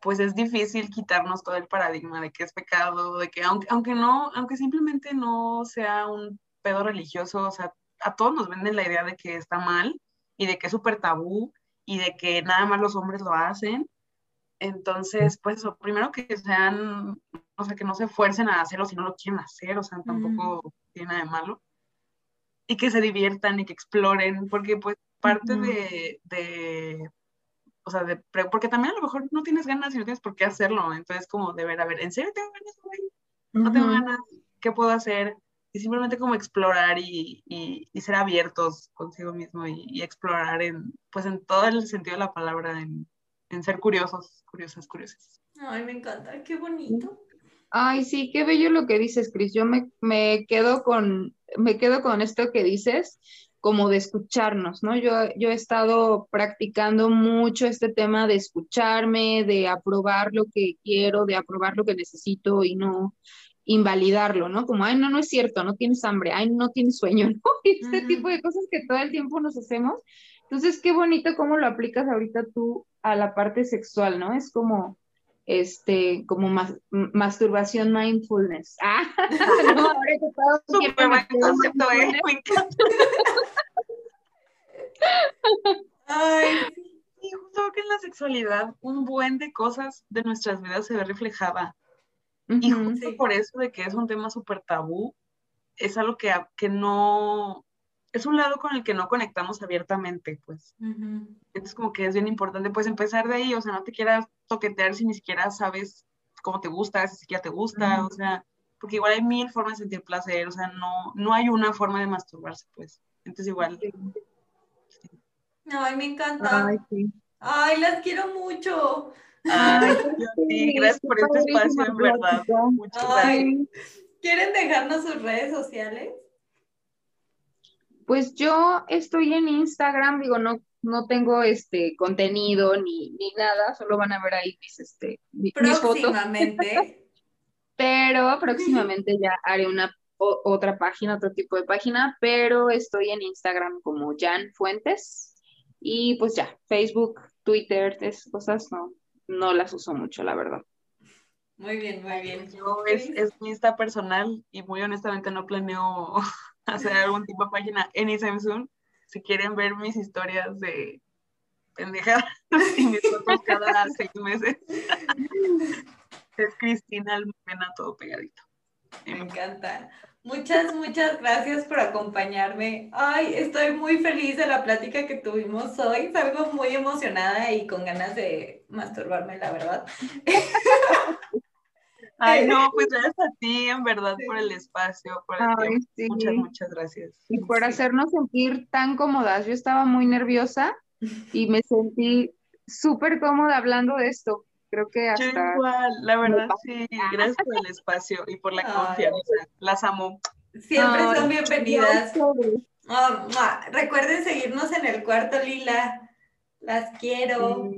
[0.00, 3.94] pues es difícil quitarnos todo el paradigma de que es pecado, de que aunque, aunque
[3.94, 8.86] no, aunque simplemente no sea un pedo religioso, o sea, a todos nos venden la
[8.86, 9.98] idea de que está mal
[10.40, 11.52] y de que es súper tabú
[11.86, 13.86] y de que nada más los hombres lo hacen.
[14.60, 17.20] Entonces, pues eso, primero que sean,
[17.56, 20.02] o sea, que no se fuercen a hacerlo si no lo quieren hacer, o sea,
[20.04, 21.62] tampoco tiene nada de malo.
[22.66, 27.10] y que se diviertan y que exploren, porque pues parte de, de,
[27.84, 28.16] o sea, de,
[28.50, 31.26] porque también a lo mejor no tienes ganas y no tienes por qué hacerlo, entonces
[31.28, 32.76] como de ver, a ver, ¿en serio tengo ganas,
[33.52, 34.18] No tengo ganas,
[34.60, 35.36] ¿qué puedo hacer?
[35.72, 41.26] Y simplemente como explorar y, y, ser abiertos consigo mismo y, y, explorar en, pues
[41.26, 43.06] en todo el sentido de la palabra, en,
[43.50, 45.40] en ser curiosos, curiosas, curiosas.
[45.60, 47.20] Ay, me encanta, qué bonito.
[47.70, 49.54] Ay, sí, qué bello lo que dices, Cris.
[49.54, 53.20] Yo me, me, quedo con, me quedo con esto que dices,
[53.60, 54.96] como de escucharnos, ¿no?
[54.96, 61.26] Yo, yo he estado practicando mucho este tema de escucharme, de aprobar lo que quiero,
[61.26, 63.14] de aprobar lo que necesito y no
[63.72, 64.66] invalidarlo, ¿no?
[64.66, 67.40] Como, ay, no, no es cierto, no tienes hambre, ay, no tienes sueño, ¿no?
[67.62, 70.02] este tipo de cosas que todo el tiempo nos hacemos.
[70.42, 74.34] Entonces, qué bonito cómo lo aplicas ahorita tú a la parte sexual, ¿no?
[74.34, 74.98] Es como,
[75.46, 76.48] este, como
[76.90, 78.76] masturbación mindfulness.
[78.82, 79.04] Ah,
[79.76, 82.20] no, ahora que todo buen concepto, ¿eh?
[82.24, 82.84] Me encanta.
[86.06, 86.56] Ay,
[87.22, 91.04] y justo que en la sexualidad un buen de cosas de nuestras vidas se ve
[91.04, 91.76] reflejada.
[92.60, 95.14] Y justo por eso de que es un tema súper tabú,
[95.76, 97.64] es algo que, que no,
[98.12, 100.74] es un lado con el que no conectamos abiertamente, pues.
[100.80, 104.26] Entonces, como que es bien importante, pues, empezar de ahí, o sea, no te quieras
[104.46, 106.04] toquetear si ni siquiera sabes
[106.42, 108.44] cómo te gusta, si siquiera te gusta, o sea,
[108.80, 112.00] porque igual hay mil formas de sentir placer, o sea, no, no hay una forma
[112.00, 113.00] de masturbarse, pues.
[113.24, 113.78] Entonces, igual.
[115.70, 116.66] Ay, me encanta.
[116.66, 117.12] Ay, sí.
[117.40, 119.12] Ay las quiero mucho.
[119.44, 119.96] Ay,
[120.48, 122.42] sí, gracias por este espacio, en verdad.
[122.72, 124.04] Muchas gracias.
[124.20, 126.12] ¿Quieren dejarnos sus redes sociales?
[128.06, 133.96] Pues yo estoy en Instagram, digo, no, no tengo este contenido ni, ni nada, solo
[133.96, 136.96] van a ver ahí mis, este, mis Próximamente.
[137.76, 143.80] pero próximamente ya haré una otra página, otro tipo de página, pero estoy en Instagram
[143.80, 145.34] como Jan Fuentes
[145.80, 148.92] y pues ya, Facebook, Twitter, esas cosas no,
[149.30, 150.62] no las uso mucho, la verdad.
[151.56, 152.50] Muy bien, muy bien.
[152.50, 156.14] Yo es, es mi Insta personal y muy honestamente no planeo
[156.66, 158.66] hacer algún tipo de página en Samsung
[159.06, 161.00] si quieren ver mis historias de
[161.74, 162.24] pendejadas
[162.78, 164.56] y mis fotos cada seis meses.
[166.36, 168.42] es Cristina Almena, todo pegadito.
[169.06, 169.90] Me encanta.
[170.22, 172.90] Muchas, muchas gracias por acompañarme.
[172.92, 176.10] Ay, estoy muy feliz de la plática que tuvimos hoy.
[176.12, 179.86] Salgo muy emocionada y con ganas de masturbarme, la verdad.
[182.18, 186.14] Ay, no, pues gracias a ti, en verdad, por el espacio, por el tiempo.
[186.16, 187.14] Muchas, muchas gracias.
[187.30, 189.46] Y por hacernos sentir tan cómodas.
[189.46, 190.76] Yo estaba muy nerviosa
[191.32, 192.34] y me sentí
[192.66, 194.44] súper cómoda hablando de esto.
[194.70, 195.24] Creo que hasta...
[195.24, 196.86] Yo igual, la verdad, sí.
[197.12, 199.34] Gracias por el espacio y por la confianza.
[199.58, 200.20] Las amo.
[200.54, 202.12] Siempre son bienvenidas.
[203.72, 206.08] recuerden seguirnos en el cuarto lila.
[206.60, 207.72] Las quiero.